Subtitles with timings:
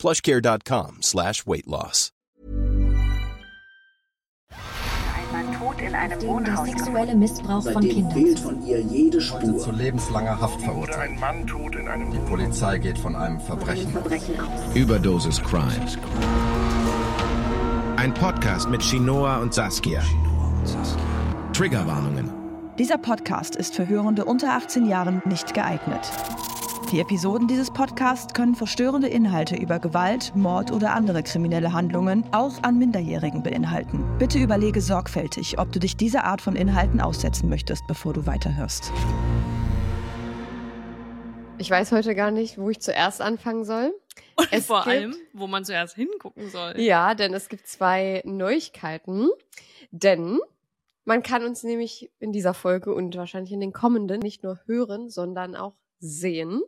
[0.00, 2.10] plushcare.com slash weight loss.
[5.32, 6.66] Ein Tod in einem Der Wohnhaus.
[6.68, 8.12] sexuelle Missbrauch von Kindern.
[8.12, 11.10] fehlt von ihr jede Heute zu lebenslanger Haft verurteilt.
[11.12, 13.90] Ein Mann tot in einem Die Polizei geht von einem Verbrechen.
[13.92, 14.74] Verbrechen aus.
[14.74, 15.86] Überdosis Crime.
[17.96, 20.02] Ein Podcast mit Chinoa und Saskia.
[21.52, 22.30] Triggerwarnungen.
[22.78, 26.10] Dieser Podcast ist für Hörende unter 18 Jahren nicht geeignet.
[26.90, 32.60] Die Episoden dieses Podcasts können verstörende Inhalte über Gewalt, Mord oder andere kriminelle Handlungen auch
[32.64, 34.04] an Minderjährigen beinhalten.
[34.18, 38.92] Bitte überlege sorgfältig, ob du dich dieser Art von Inhalten aussetzen möchtest, bevor du weiterhörst.
[41.58, 43.94] Ich weiß heute gar nicht, wo ich zuerst anfangen soll.
[44.34, 46.74] Und Es vor gibt- allem, wo man zuerst hingucken soll.
[46.80, 49.28] Ja, denn es gibt zwei Neuigkeiten.
[49.92, 50.40] Denn
[51.04, 55.08] man kann uns nämlich in dieser Folge und wahrscheinlich in den kommenden nicht nur hören,
[55.08, 56.62] sondern auch sehen.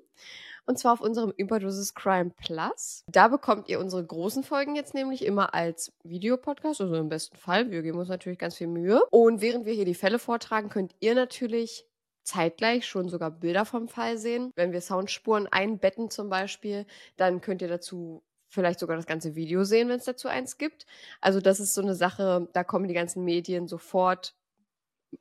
[0.65, 3.05] Und zwar auf unserem Überdosis Crime Plus.
[3.09, 7.71] Da bekommt ihr unsere großen Folgen jetzt nämlich immer als Videopodcast, also im besten Fall.
[7.71, 9.03] Wir geben uns natürlich ganz viel Mühe.
[9.11, 11.87] Und während wir hier die Fälle vortragen, könnt ihr natürlich
[12.23, 14.53] zeitgleich schon sogar Bilder vom Fall sehen.
[14.55, 19.65] Wenn wir Soundspuren einbetten zum Beispiel, dann könnt ihr dazu vielleicht sogar das ganze Video
[19.65, 20.87] sehen, wenn es dazu eins gibt.
[21.21, 24.35] Also das ist so eine Sache, da kommen die ganzen Medien sofort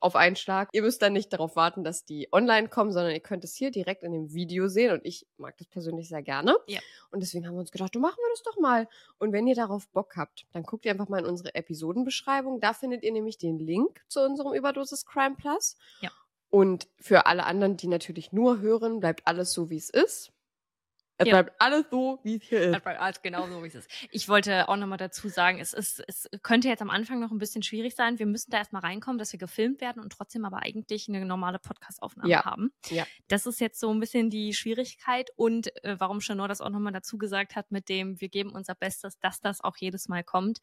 [0.00, 0.68] auf einen Schlag.
[0.72, 3.70] Ihr müsst dann nicht darauf warten, dass die online kommen, sondern ihr könnt es hier
[3.70, 6.56] direkt in dem Video sehen und ich mag das persönlich sehr gerne.
[6.66, 6.80] Ja.
[7.10, 8.88] Und deswegen haben wir uns gedacht, du machen wir das doch mal.
[9.18, 12.60] Und wenn ihr darauf Bock habt, dann guckt ihr einfach mal in unsere Episodenbeschreibung.
[12.60, 15.76] Da findet ihr nämlich den Link zu unserem Überdosis Crime Plus.
[16.00, 16.10] Ja.
[16.50, 20.32] Und für alle anderen, die natürlich nur hören, bleibt alles so, wie es ist.
[21.18, 21.40] Es Ja.
[21.42, 22.86] bleibt alles so, wie es hier ist.
[22.86, 23.90] Als genau so wie es ist.
[24.10, 27.38] Ich wollte auch nochmal dazu sagen, es ist, es könnte jetzt am Anfang noch ein
[27.38, 28.18] bisschen schwierig sein.
[28.18, 31.58] Wir müssen da erstmal reinkommen, dass wir gefilmt werden und trotzdem aber eigentlich eine normale
[31.58, 32.44] Podcast-Aufnahme Ja.
[32.44, 32.72] haben.
[32.88, 33.06] Ja.
[33.28, 36.92] Das ist jetzt so ein bisschen die Schwierigkeit und äh, warum Chanor das auch nochmal
[36.92, 40.60] dazu gesagt hat mit dem, wir geben unser Bestes, dass das auch jedes Mal kommt.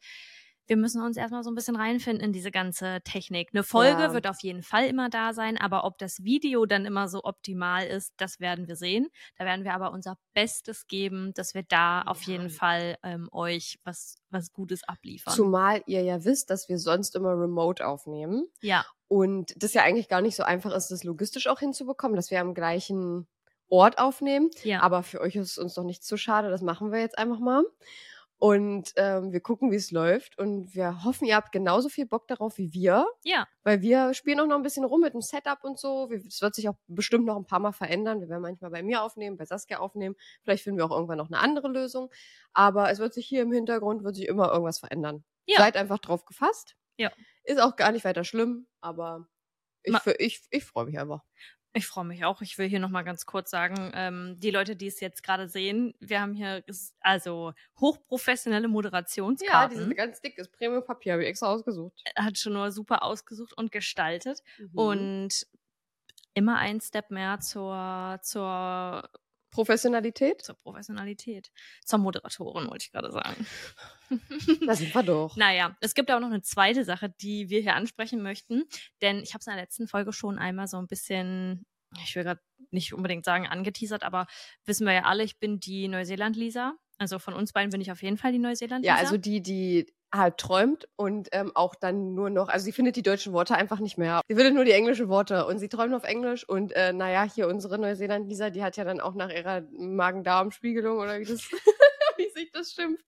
[0.70, 3.48] Wir müssen uns erstmal so ein bisschen reinfinden in diese ganze Technik.
[3.52, 4.14] Eine Folge Ja.
[4.14, 7.84] wird auf jeden Fall immer da sein, aber ob das Video dann immer so optimal
[7.88, 9.08] ist, das werden wir sehen.
[9.36, 13.80] Da werden wir aber unser Bestes geben, dass wir da auf jeden Fall ähm, euch
[13.82, 15.34] was, was Gutes abliefern.
[15.34, 18.46] Zumal ihr ja wisst, dass wir sonst immer remote aufnehmen.
[18.60, 22.30] ja, Und das ja eigentlich gar nicht so einfach ist, das logistisch auch hinzubekommen, dass
[22.30, 23.26] wir am gleichen
[23.68, 24.50] Ort aufnehmen.
[24.62, 24.82] ja.
[24.82, 26.48] Aber für euch ist es uns doch nicht zu schade.
[26.48, 27.64] Das machen wir jetzt einfach mal.
[28.42, 30.38] Und ähm, wir gucken, wie es läuft.
[30.38, 33.06] Und wir hoffen, ihr habt genauso viel Bock darauf wie wir.
[33.22, 36.10] ja, Weil wir spielen auch noch ein bisschen rum mit dem Setup und so.
[36.10, 38.18] Es wird sich auch bestimmt noch ein paar Mal verändern.
[38.20, 40.16] Wir werden manchmal bei mir aufnehmen, bei Saskia aufnehmen.
[40.42, 42.10] Vielleicht finden wir auch irgendwann noch eine andere Lösung.
[42.54, 45.22] Aber es wird sich hier im Hintergrund, wird sich immer irgendwas verändern.
[45.46, 45.58] Ja.
[45.58, 46.76] Seid einfach drauf gefasst.
[46.96, 47.12] Ja.
[47.44, 49.28] Ist auch gar nicht weiter schlimm, aber
[49.82, 51.22] ich, Ma- ich, ich freue mich einfach.
[51.72, 52.42] Ich freue mich auch.
[52.42, 55.94] Ich will hier nochmal ganz kurz sagen, ähm, die Leute, die es jetzt gerade sehen,
[56.00, 56.64] wir haben hier
[57.00, 59.78] also hochprofessionelle Ja, Moderationskarten.
[59.78, 62.02] dieses ganz dickes Premium-Papier habe ich extra ausgesucht.
[62.16, 64.42] hat schon nur super ausgesucht und gestaltet.
[64.58, 64.70] Mhm.
[64.78, 65.46] Und
[66.34, 69.08] immer ein Step mehr zur, zur,
[69.50, 70.42] Professionalität?
[70.42, 71.50] zur Professionalität.
[71.84, 73.46] Zur Moderatorin, wollte ich gerade sagen.
[74.66, 75.36] Da sind wir doch.
[75.36, 78.64] Naja, es gibt auch noch eine zweite Sache, die wir hier ansprechen möchten.
[79.02, 81.64] Denn ich habe es in der letzten Folge schon einmal so ein bisschen,
[82.02, 82.40] ich will gerade
[82.72, 84.26] nicht unbedingt sagen angeteasert, aber
[84.64, 86.74] wissen wir ja alle, ich bin die Neuseeland-Lisa.
[86.98, 88.94] Also von uns beiden bin ich auf jeden Fall die Neuseeland-Lisa.
[88.94, 92.96] Ja, also die, die halt träumt und ähm, auch dann nur noch, also sie findet
[92.96, 94.20] die deutschen Worte einfach nicht mehr.
[94.28, 97.48] Sie findet nur die englischen Worte und sie träumt auf Englisch und äh, naja, hier
[97.48, 101.50] unsere Neuseeland-Lisa, die hat ja dann auch nach ihrer Magen-Darm-Spiegelung oder wie das,
[102.16, 103.04] wie sich das schimpft,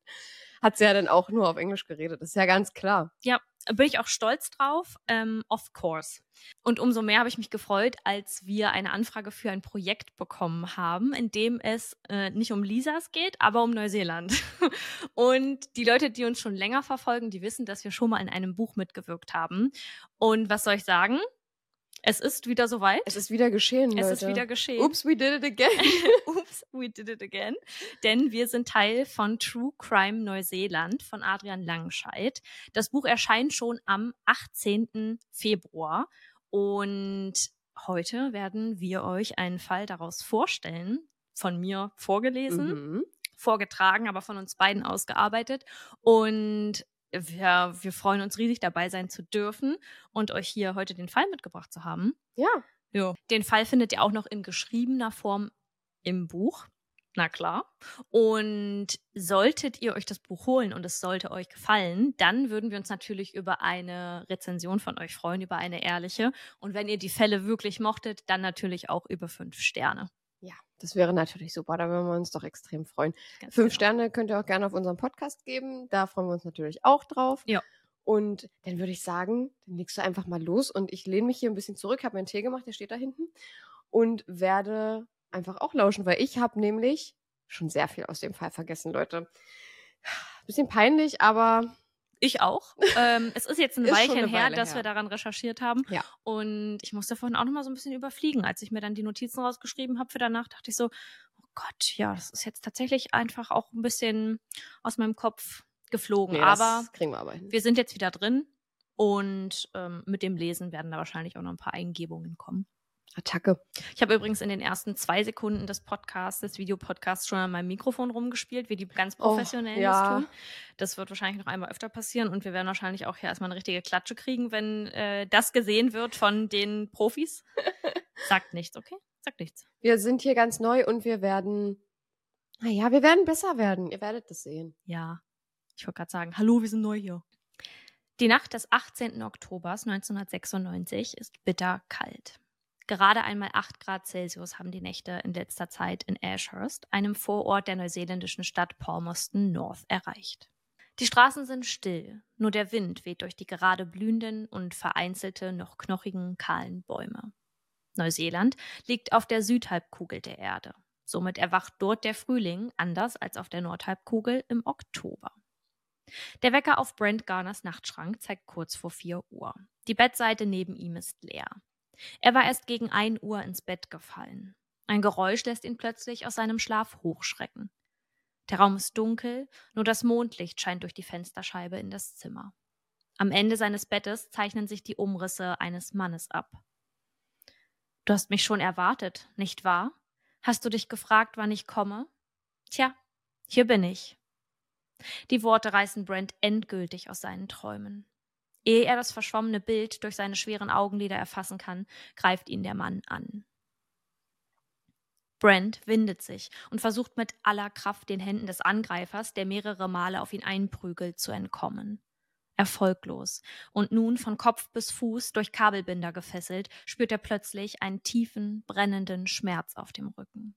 [0.63, 2.23] hat sie ja dann auch nur auf Englisch geredet.
[2.23, 3.13] Das ist ja ganz klar.
[3.23, 6.21] Ja, bin ich auch stolz drauf, ähm, of course.
[6.63, 10.77] Und umso mehr habe ich mich gefreut, als wir eine Anfrage für ein Projekt bekommen
[10.77, 14.43] haben, in dem es äh, nicht um Lisas geht, aber um Neuseeland.
[15.15, 18.29] Und die Leute, die uns schon länger verfolgen, die wissen, dass wir schon mal in
[18.29, 19.73] einem Buch mitgewirkt haben.
[20.19, 21.19] Und was soll ich sagen?
[22.05, 23.01] Es ist wieder soweit.
[23.07, 24.13] Es ist wieder geschehen, Es Leute.
[24.13, 24.81] ist wieder geschehen.
[24.83, 25.71] Oops, we did it again.
[26.27, 27.55] Oops, we did it again.
[28.03, 32.43] Denn wir sind Teil von True Crime Neuseeland von Adrian Langenscheidt.
[32.73, 35.21] Das Buch erscheint schon am 18.
[35.31, 36.09] Februar.
[36.51, 37.35] Und
[37.87, 40.99] heute werden wir euch einen Fall daraus vorstellen,
[41.35, 42.67] von mir vorgelesen,
[42.97, 43.05] Mhm.
[43.37, 45.65] vorgetragen, aber von uns beiden ausgearbeitet.
[46.01, 49.77] Und wir, wir freuen uns riesig dabei sein zu dürfen
[50.13, 52.15] und euch hier heute den Fall mitgebracht zu haben.
[52.37, 52.51] Ja.
[52.93, 53.15] Ja.
[53.31, 55.51] Den Fall findet ihr auch noch in geschriebener Form
[56.03, 56.67] im Buch.
[57.15, 57.71] Na klar.
[58.09, 62.79] Und solltet ihr euch das Buch holen und es sollte euch gefallen, dann würden wir
[62.79, 66.33] uns natürlich über eine Rezension von euch freuen, über eine ehrliche.
[66.59, 70.09] Und wenn ihr die Fälle wirklich mochtet, dann natürlich auch über fünf Sterne.
[70.83, 71.77] Das wäre natürlich super.
[71.77, 73.15] Da würden wir uns doch extrem freuen.
[73.41, 73.75] Ganz Fünf genau.
[73.75, 75.89] Sterne könnt ihr auch gerne auf unserem Podcast geben.
[75.89, 77.43] Da freuen wir uns natürlich auch drauf.
[77.47, 77.63] Ja.
[78.05, 81.39] Und dann würde ich sagen, dann legst du einfach mal los und ich lehne mich
[81.39, 83.29] hier ein bisschen zurück, habe mir einen Tee gemacht, der steht da hinten
[83.91, 87.15] und werde einfach auch lauschen, weil ich habe nämlich
[87.47, 89.29] schon sehr viel aus dem Fall vergessen, Leute.
[90.47, 91.77] Bisschen peinlich, aber
[92.25, 92.77] Ich auch.
[92.97, 94.77] ähm, es ist jetzt ein Ist Weilchen her, Weile dass her.
[94.77, 95.83] wir daran recherchiert haben.
[95.89, 96.05] Ja.
[96.23, 98.45] Und ich musste vorhin auch noch mal so ein bisschen überfliegen.
[98.45, 101.97] Als ich mir dann die Notizen rausgeschrieben habe für danach, dachte ich so, oh Gott,
[101.97, 104.39] ja, das ist jetzt tatsächlich einfach auch ein bisschen
[104.85, 106.37] aus meinem Kopf geflogen.
[106.37, 107.51] nee, Aber das kriegen wir aber hin.
[107.51, 108.47] wir sind jetzt wieder drin.
[108.95, 112.67] Und ähm, mit dem Lesen werden da wahrscheinlich auch noch ein paar Eingebungen kommen.
[113.15, 113.61] Attacke.
[113.95, 117.69] Ich habe übrigens in den ersten zwei Sekunden des Podcasts, des Videopodcasts, schon an meinem
[117.69, 119.93] Mikrofon rumgespielt, wie die ganz Oh, Professionellen ja.
[119.93, 120.29] das tun.
[120.77, 123.57] Das wird wahrscheinlich noch einmal öfter passieren und wir werden wahrscheinlich auch hier erstmal eine
[123.57, 127.45] richtige Klatsche kriegen, wenn äh, das gesehen wird von den Profis.
[128.29, 128.97] Sagt nichts, okay?
[129.21, 129.65] Sagt nichts.
[129.81, 131.83] Wir sind hier ganz neu und wir werden,
[132.61, 133.91] naja, wir werden besser werden.
[133.91, 134.75] Ihr werdet das sehen.
[134.85, 135.21] Ja.
[135.77, 137.23] Ich wollte gerade sagen, hallo, wir sind neu hier.
[138.21, 139.23] Die Nacht des 18.
[139.23, 142.39] Oktobers 1996 ist bitter kalt.
[142.93, 147.67] Gerade einmal 8 Grad Celsius haben die Nächte in letzter Zeit in Ashurst, einem Vorort
[147.67, 150.51] der neuseeländischen Stadt Palmerston North, erreicht.
[150.99, 155.79] Die Straßen sind still, nur der Wind weht durch die gerade blühenden und vereinzelte, noch
[155.79, 157.33] knochigen, kahlen Bäume.
[157.97, 160.75] Neuseeland liegt auf der Südhalbkugel der Erde.
[161.07, 165.33] Somit erwacht dort der Frühling anders als auf der Nordhalbkugel im Oktober.
[166.43, 169.55] Der Wecker auf Brent Garners Nachtschrank zeigt kurz vor 4 Uhr.
[169.89, 171.49] Die Bettseite neben ihm ist leer.
[172.21, 174.55] Er war erst gegen 1 Uhr ins Bett gefallen.
[174.87, 177.71] Ein Geräusch lässt ihn plötzlich aus seinem Schlaf hochschrecken.
[178.51, 182.53] Der Raum ist dunkel, nur das Mondlicht scheint durch die Fensterscheibe in das Zimmer.
[183.19, 186.51] Am Ende seines Bettes zeichnen sich die Umrisse eines Mannes ab.
[188.05, 189.93] Du hast mich schon erwartet, nicht wahr?
[190.43, 192.09] Hast du dich gefragt, wann ich komme?
[192.69, 192.95] Tja,
[193.47, 194.19] hier bin ich.
[195.31, 198.07] Die Worte reißen Brent endgültig aus seinen Träumen.
[198.65, 201.87] Ehe er das verschwommene Bild durch seine schweren Augenlider erfassen kann,
[202.17, 203.45] greift ihn der Mann an.
[205.41, 210.21] Brent windet sich und versucht mit aller Kraft den Händen des Angreifers, der mehrere Male
[210.21, 212.01] auf ihn einprügelt, zu entkommen.
[212.57, 213.43] Erfolglos.
[213.73, 219.27] Und nun von Kopf bis Fuß durch Kabelbinder gefesselt, spürt er plötzlich einen tiefen, brennenden
[219.27, 220.55] Schmerz auf dem Rücken.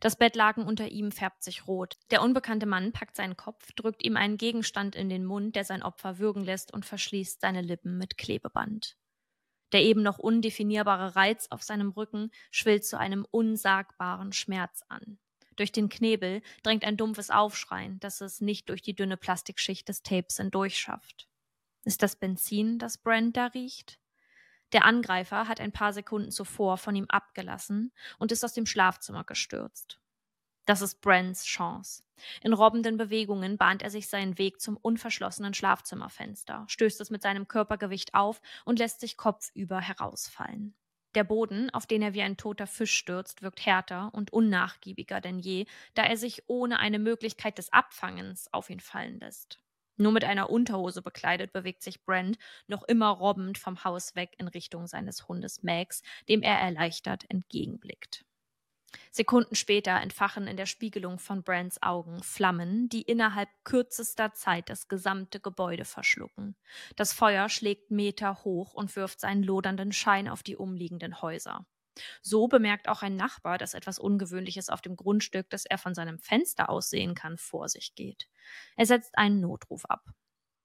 [0.00, 1.96] Das Bettlaken unter ihm färbt sich rot.
[2.10, 5.82] Der unbekannte Mann packt seinen Kopf, drückt ihm einen Gegenstand in den Mund, der sein
[5.82, 8.96] Opfer würgen lässt und verschließt seine Lippen mit Klebeband.
[9.72, 15.18] Der eben noch undefinierbare Reiz auf seinem Rücken schwillt zu einem unsagbaren Schmerz an.
[15.56, 20.02] Durch den Knebel drängt ein dumpfes Aufschreien, das es nicht durch die dünne Plastikschicht des
[20.02, 21.28] Tapes hindurchschafft.
[21.84, 23.98] Ist das Benzin, das Brand da riecht?
[24.74, 29.22] Der Angreifer hat ein paar Sekunden zuvor von ihm abgelassen und ist aus dem Schlafzimmer
[29.22, 30.00] gestürzt.
[30.66, 32.02] Das ist Brands Chance.
[32.42, 37.46] In robbenden Bewegungen bahnt er sich seinen Weg zum unverschlossenen Schlafzimmerfenster, stößt es mit seinem
[37.46, 40.74] Körpergewicht auf und lässt sich kopfüber herausfallen.
[41.14, 45.38] Der Boden, auf den er wie ein toter Fisch stürzt, wirkt härter und unnachgiebiger denn
[45.38, 49.60] je, da er sich ohne eine Möglichkeit des Abfangens auf ihn fallen lässt.
[49.96, 54.48] Nur mit einer Unterhose bekleidet bewegt sich Brent noch immer robbend vom Haus weg in
[54.48, 58.24] Richtung seines Hundes Max, dem er erleichtert entgegenblickt.
[59.10, 64.88] Sekunden später entfachen in der Spiegelung von Brands Augen Flammen, die innerhalb kürzester Zeit das
[64.88, 66.56] gesamte Gebäude verschlucken.
[66.96, 71.66] Das Feuer schlägt Meter hoch und wirft seinen lodernden Schein auf die umliegenden Häuser.
[72.22, 76.18] So bemerkt auch ein Nachbar, dass etwas Ungewöhnliches auf dem Grundstück, das er von seinem
[76.18, 78.28] Fenster aus sehen kann, vor sich geht.
[78.76, 80.04] Er setzt einen Notruf ab.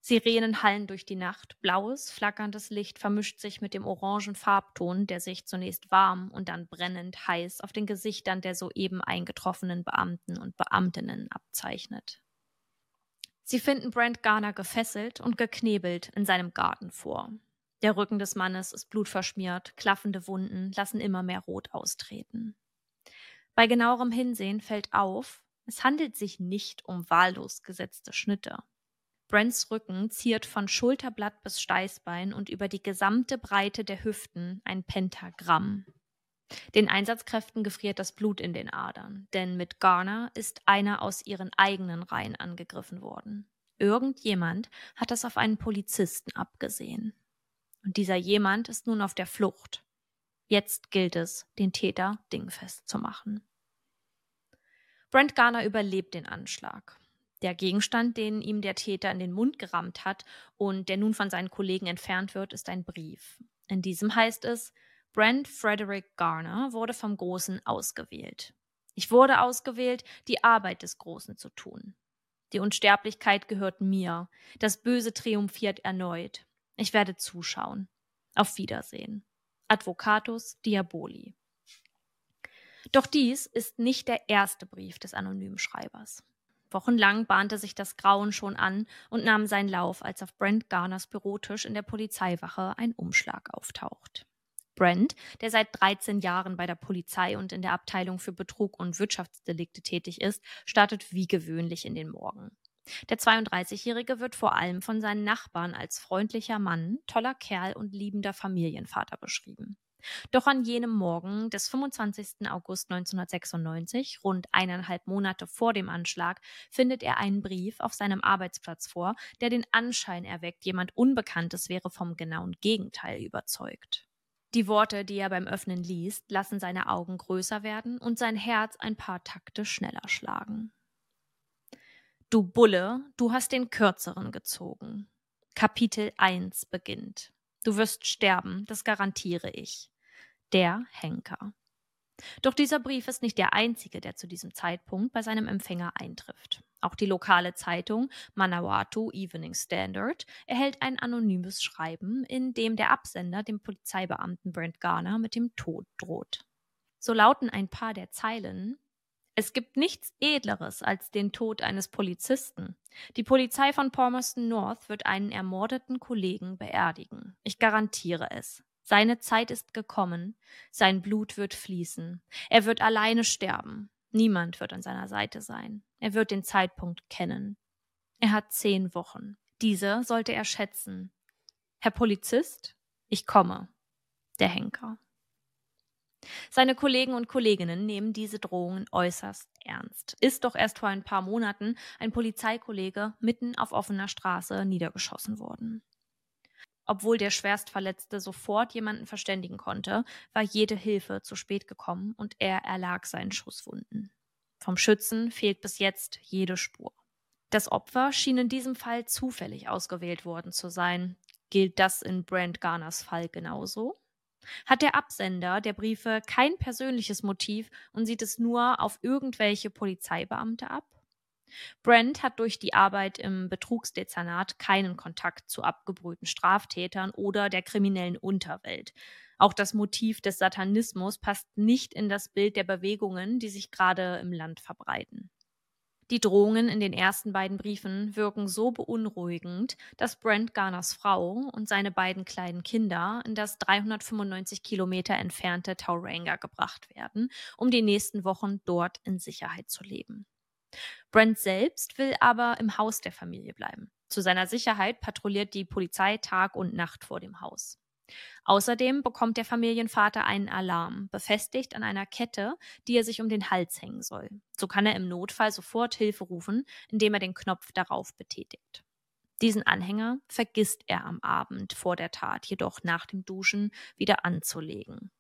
[0.02, 5.20] Sirenen hallen durch die Nacht, blaues, flackerndes Licht vermischt sich mit dem orangen Farbton, der
[5.20, 10.56] sich zunächst warm und dann brennend heiß auf den Gesichtern der soeben eingetroffenen Beamten und
[10.56, 12.22] Beamtinnen abzeichnet.
[13.44, 17.32] Sie finden Brent Garner gefesselt und geknebelt in seinem Garten vor.
[17.82, 22.56] Der Rücken des Mannes ist blutverschmiert, klaffende Wunden lassen immer mehr Rot austreten.
[23.56, 28.58] Bei genauerem Hinsehen fällt auf, es handelt sich nicht um wahllos gesetzte Schnitte.
[29.28, 34.84] Brents Rücken ziert von Schulterblatt bis Steißbein und über die gesamte Breite der Hüften ein
[34.84, 35.86] Pentagramm.
[36.74, 41.52] Den Einsatzkräften gefriert das Blut in den Adern, denn mit Garner ist einer aus ihren
[41.58, 43.48] eigenen Reihen angegriffen worden.
[43.78, 47.14] Irgendjemand hat das auf einen Polizisten abgesehen.
[47.84, 49.84] Und dieser jemand ist nun auf der Flucht.
[50.48, 53.48] Jetzt gilt es, den Täter dingfest zu machen.
[55.12, 57.00] Brent Garner überlebt den Anschlag.
[57.42, 60.26] Der Gegenstand, den ihm der Täter in den Mund gerammt hat
[60.58, 63.42] und der nun von seinen Kollegen entfernt wird, ist ein Brief.
[63.68, 64.74] In diesem heißt es,
[65.14, 68.54] Brent Frederick Garner wurde vom Großen ausgewählt.
[68.94, 71.96] Ich wurde ausgewählt, die Arbeit des Großen zu tun.
[72.54, 74.28] Die Unsterblichkeit gehört mir.
[74.60, 76.46] Das Böse triumphiert erneut.
[76.80, 77.90] Ich werde zuschauen.
[78.36, 79.26] Auf Wiedersehen.
[79.68, 81.36] Advocatus Diaboli.
[82.94, 86.24] Doch dies ist nicht der erste Brief des anonymen Schreibers.
[86.72, 91.08] Wochenlang bahnte sich das Grauen schon an und nahm seinen Lauf, als auf Brent Garners
[91.08, 94.26] Bürotisch in der Polizeiwache ein Umschlag auftaucht.
[94.76, 99.00] Brent, der seit 13 Jahren bei der Polizei und in der Abteilung für Betrug und
[99.00, 102.56] Wirtschaftsdelikte tätig ist, startet wie gewöhnlich in den Morgen.
[103.10, 108.34] Der 32-Jährige wird vor allem von seinen Nachbarn als freundlicher Mann, toller Kerl und liebender
[108.34, 109.78] Familienvater beschrieben.
[110.32, 112.50] Doch an jenem Morgen des 25.
[112.50, 118.88] August 1996, rund eineinhalb Monate vor dem Anschlag, findet er einen Brief auf seinem Arbeitsplatz
[118.88, 124.06] vor, der den Anschein erweckt, jemand Unbekanntes wäre vom genauen Gegenteil überzeugt.
[124.56, 128.78] Die Worte, die er beim Öffnen liest, lassen seine Augen größer werden und sein Herz
[128.80, 130.72] ein paar Takte schneller schlagen.
[132.32, 135.10] Du Bulle, du hast den Kürzeren gezogen.
[135.56, 137.34] Kapitel 1 beginnt.
[137.64, 139.90] Du wirst sterben, das garantiere ich.
[140.54, 141.54] Der Henker.
[142.44, 146.64] Doch dieser Brief ist nicht der einzige, der zu diesem Zeitpunkt bei seinem Empfänger eintrifft.
[146.82, 153.42] Auch die lokale Zeitung Manawatu Evening Standard erhält ein anonymes Schreiben, in dem der Absender
[153.42, 156.46] dem Polizeibeamten Brent Garner mit dem Tod droht.
[157.00, 158.78] So lauten ein paar der Zeilen
[159.40, 162.76] es gibt nichts Edleres als den Tod eines Polizisten.
[163.16, 167.38] Die Polizei von Palmerston North wird einen ermordeten Kollegen beerdigen.
[167.44, 168.66] Ich garantiere es.
[168.84, 170.36] Seine Zeit ist gekommen.
[170.72, 172.22] Sein Blut wird fließen.
[172.50, 173.90] Er wird alleine sterben.
[174.12, 175.84] Niemand wird an seiner Seite sein.
[176.00, 177.56] Er wird den Zeitpunkt kennen.
[178.20, 179.38] Er hat zehn Wochen.
[179.62, 181.14] Diese sollte er schätzen.
[181.80, 182.76] Herr Polizist,
[183.08, 183.70] ich komme.
[184.40, 184.98] Der Henker.
[186.50, 190.18] Seine Kollegen und Kolleginnen nehmen diese Drohungen äußerst ernst.
[190.20, 195.82] Ist doch erst vor ein paar Monaten ein Polizeikollege mitten auf offener Straße niedergeschossen worden.
[196.86, 202.64] Obwohl der Schwerstverletzte sofort jemanden verständigen konnte, war jede Hilfe zu spät gekommen und er
[202.66, 204.12] erlag seinen Schusswunden.
[204.60, 206.92] Vom Schützen fehlt bis jetzt jede Spur.
[207.52, 211.16] Das Opfer schien in diesem Fall zufällig ausgewählt worden zu sein.
[211.52, 214.00] Gilt das in Brent Garners Fall genauso?
[214.66, 220.70] Hat der Absender der Briefe kein persönliches Motiv und sieht es nur auf irgendwelche Polizeibeamte
[220.70, 220.86] ab?
[221.84, 228.18] Brent hat durch die Arbeit im Betrugsdezernat keinen Kontakt zu abgebrühten Straftätern oder der kriminellen
[228.18, 228.94] Unterwelt.
[229.38, 234.18] Auch das Motiv des Satanismus passt nicht in das Bild der Bewegungen, die sich gerade
[234.18, 235.30] im Land verbreiten.
[236.12, 241.70] Die Drohungen in den ersten beiden Briefen wirken so beunruhigend, dass Brent Garners Frau und
[241.70, 248.24] seine beiden kleinen Kinder in das 395 Kilometer entfernte Tauranga gebracht werden, um die nächsten
[248.24, 250.26] Wochen dort in Sicherheit zu leben.
[251.12, 253.92] Brent selbst will aber im Haus der Familie bleiben.
[254.08, 257.79] Zu seiner Sicherheit patrouilliert die Polizei Tag und Nacht vor dem Haus.
[258.46, 262.56] Außerdem bekommt der Familienvater einen Alarm, befestigt an einer Kette,
[262.88, 264.30] die er sich um den Hals hängen soll.
[264.58, 268.84] So kann er im Notfall sofort Hilfe rufen, indem er den Knopf darauf betätigt.
[269.42, 275.12] Diesen Anhänger vergisst er am Abend vor der Tat jedoch nach dem Duschen wieder anzulegen.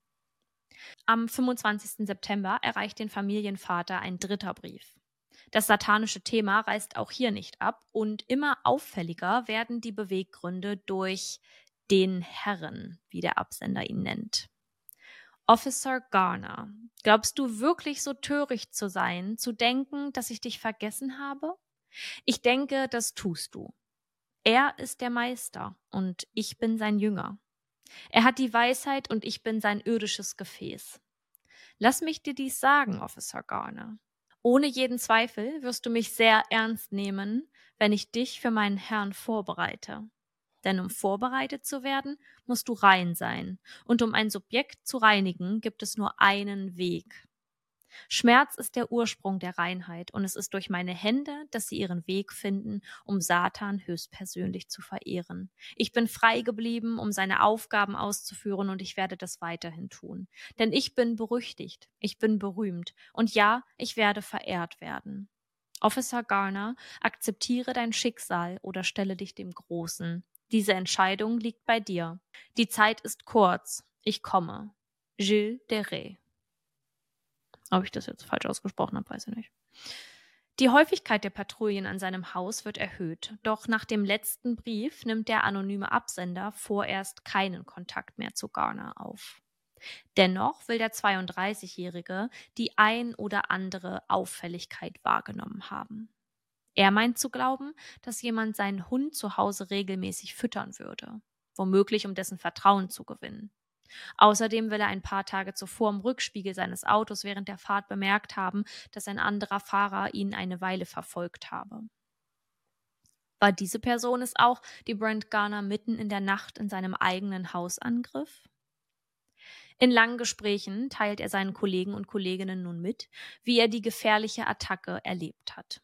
[1.05, 2.05] Am 25.
[2.05, 4.99] September erreicht den Familienvater ein dritter Brief.
[5.51, 11.39] Das satanische Thema reißt auch hier nicht ab und immer auffälliger werden die Beweggründe durch
[11.91, 14.49] den Herren, wie der Absender ihn nennt.
[15.47, 16.71] Officer Garner,
[17.03, 21.55] glaubst du wirklich so töricht zu sein, zu denken, dass ich dich vergessen habe?
[22.25, 23.73] Ich denke, das tust du.
[24.43, 27.39] Er ist der Meister und ich bin sein Jünger.
[28.09, 31.01] Er hat die Weisheit und ich bin sein irdisches Gefäß.
[31.79, 33.97] Lass mich dir dies sagen, Officer Garner.
[34.41, 39.13] Ohne jeden Zweifel wirst du mich sehr ernst nehmen, wenn ich dich für meinen Herrn
[39.13, 40.09] vorbereite.
[40.63, 43.59] Denn um vorbereitet zu werden, musst du rein sein.
[43.85, 47.25] Und um ein Subjekt zu reinigen, gibt es nur einen Weg.
[48.07, 52.05] Schmerz ist der Ursprung der Reinheit und es ist durch meine Hände, dass sie ihren
[52.07, 55.49] Weg finden, um Satan höchstpersönlich zu verehren.
[55.75, 60.27] Ich bin frei geblieben, um seine Aufgaben auszuführen und ich werde das weiterhin tun.
[60.59, 65.29] Denn ich bin berüchtigt, ich bin berühmt und ja, ich werde verehrt werden.
[65.81, 70.23] Officer Garner, akzeptiere dein Schicksal oder stelle dich dem Großen.
[70.51, 72.19] Diese Entscheidung liegt bei dir.
[72.57, 73.83] Die Zeit ist kurz.
[74.03, 74.73] Ich komme.
[75.17, 76.17] Gilles Deray.
[77.71, 79.51] Ob ich das jetzt falsch ausgesprochen habe, weiß ich nicht.
[80.59, 85.29] Die Häufigkeit der Patrouillen an seinem Haus wird erhöht, doch nach dem letzten Brief nimmt
[85.29, 89.41] der anonyme Absender vorerst keinen Kontakt mehr zu Garner auf.
[90.17, 96.09] Dennoch will der 32-Jährige die ein oder andere Auffälligkeit wahrgenommen haben.
[96.79, 101.19] Er meint zu glauben, dass jemand seinen Hund zu Hause regelmäßig füttern würde,
[101.57, 103.51] womöglich um dessen Vertrauen zu gewinnen.
[104.15, 108.37] Außerdem will er ein paar Tage zuvor im Rückspiegel seines Autos während der Fahrt bemerkt
[108.37, 111.81] haben, dass ein anderer Fahrer ihn eine Weile verfolgt habe.
[113.41, 117.51] War diese Person es auch, die Brent Garner mitten in der Nacht in seinem eigenen
[117.51, 118.47] Haus angriff?
[119.79, 123.09] In langen Gesprächen teilt er seinen Kollegen und Kolleginnen nun mit,
[123.43, 125.81] wie er die gefährliche Attacke erlebt hat.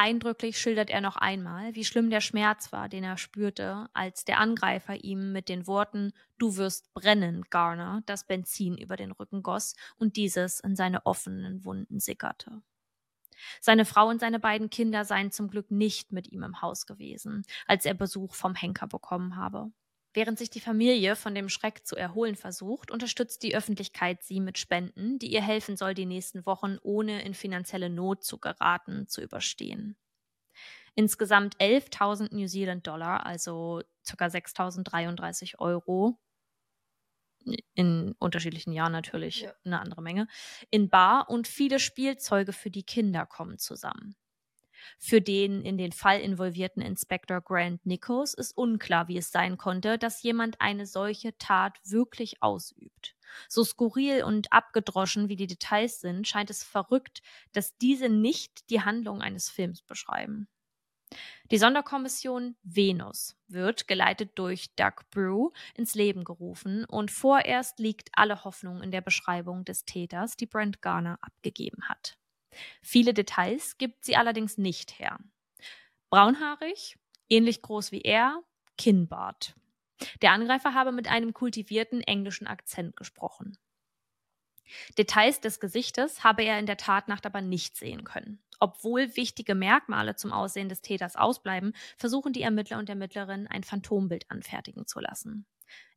[0.00, 4.38] Eindrücklich schildert er noch einmal, wie schlimm der Schmerz war, den er spürte, als der
[4.38, 9.74] Angreifer ihm mit den Worten Du wirst brennen, Garner, das Benzin über den Rücken goss
[9.96, 12.62] und dieses in seine offenen Wunden sickerte.
[13.60, 17.44] Seine Frau und seine beiden Kinder seien zum Glück nicht mit ihm im Haus gewesen,
[17.66, 19.72] als er Besuch vom Henker bekommen habe.
[20.18, 24.58] Während sich die Familie von dem Schreck zu erholen versucht, unterstützt die Öffentlichkeit sie mit
[24.58, 29.22] Spenden, die ihr helfen soll, die nächsten Wochen ohne in finanzielle Not zu geraten, zu
[29.22, 29.96] überstehen.
[30.96, 34.26] Insgesamt 11.000 New Zealand Dollar, also ca.
[34.26, 36.18] 6.033 Euro,
[37.74, 39.52] in unterschiedlichen Jahren natürlich ja.
[39.64, 40.26] eine andere Menge,
[40.70, 44.16] in Bar und viele Spielzeuge für die Kinder kommen zusammen.
[44.98, 49.98] Für den in den Fall involvierten Inspektor Grant Nichols ist unklar, wie es sein konnte,
[49.98, 53.16] dass jemand eine solche Tat wirklich ausübt.
[53.48, 58.82] So skurril und abgedroschen wie die Details sind, scheint es verrückt, dass diese nicht die
[58.82, 60.48] Handlung eines Films beschreiben.
[61.50, 68.44] Die Sonderkommission Venus wird, geleitet durch Doug Brew, ins Leben gerufen und vorerst liegt alle
[68.44, 72.18] Hoffnung in der Beschreibung des Täters, die Brent Garner abgegeben hat.
[72.82, 75.18] Viele Details gibt sie allerdings nicht her.
[76.10, 76.96] Braunhaarig,
[77.28, 78.42] ähnlich groß wie er,
[78.76, 79.54] Kinnbart.
[80.22, 83.58] Der Angreifer habe mit einem kultivierten englischen Akzent gesprochen.
[84.96, 88.42] Details des Gesichtes habe er in der Tatnacht aber nicht sehen können.
[88.60, 94.30] Obwohl wichtige Merkmale zum Aussehen des Täters ausbleiben, versuchen die Ermittler und Ermittlerinnen, ein Phantombild
[94.30, 95.46] anfertigen zu lassen.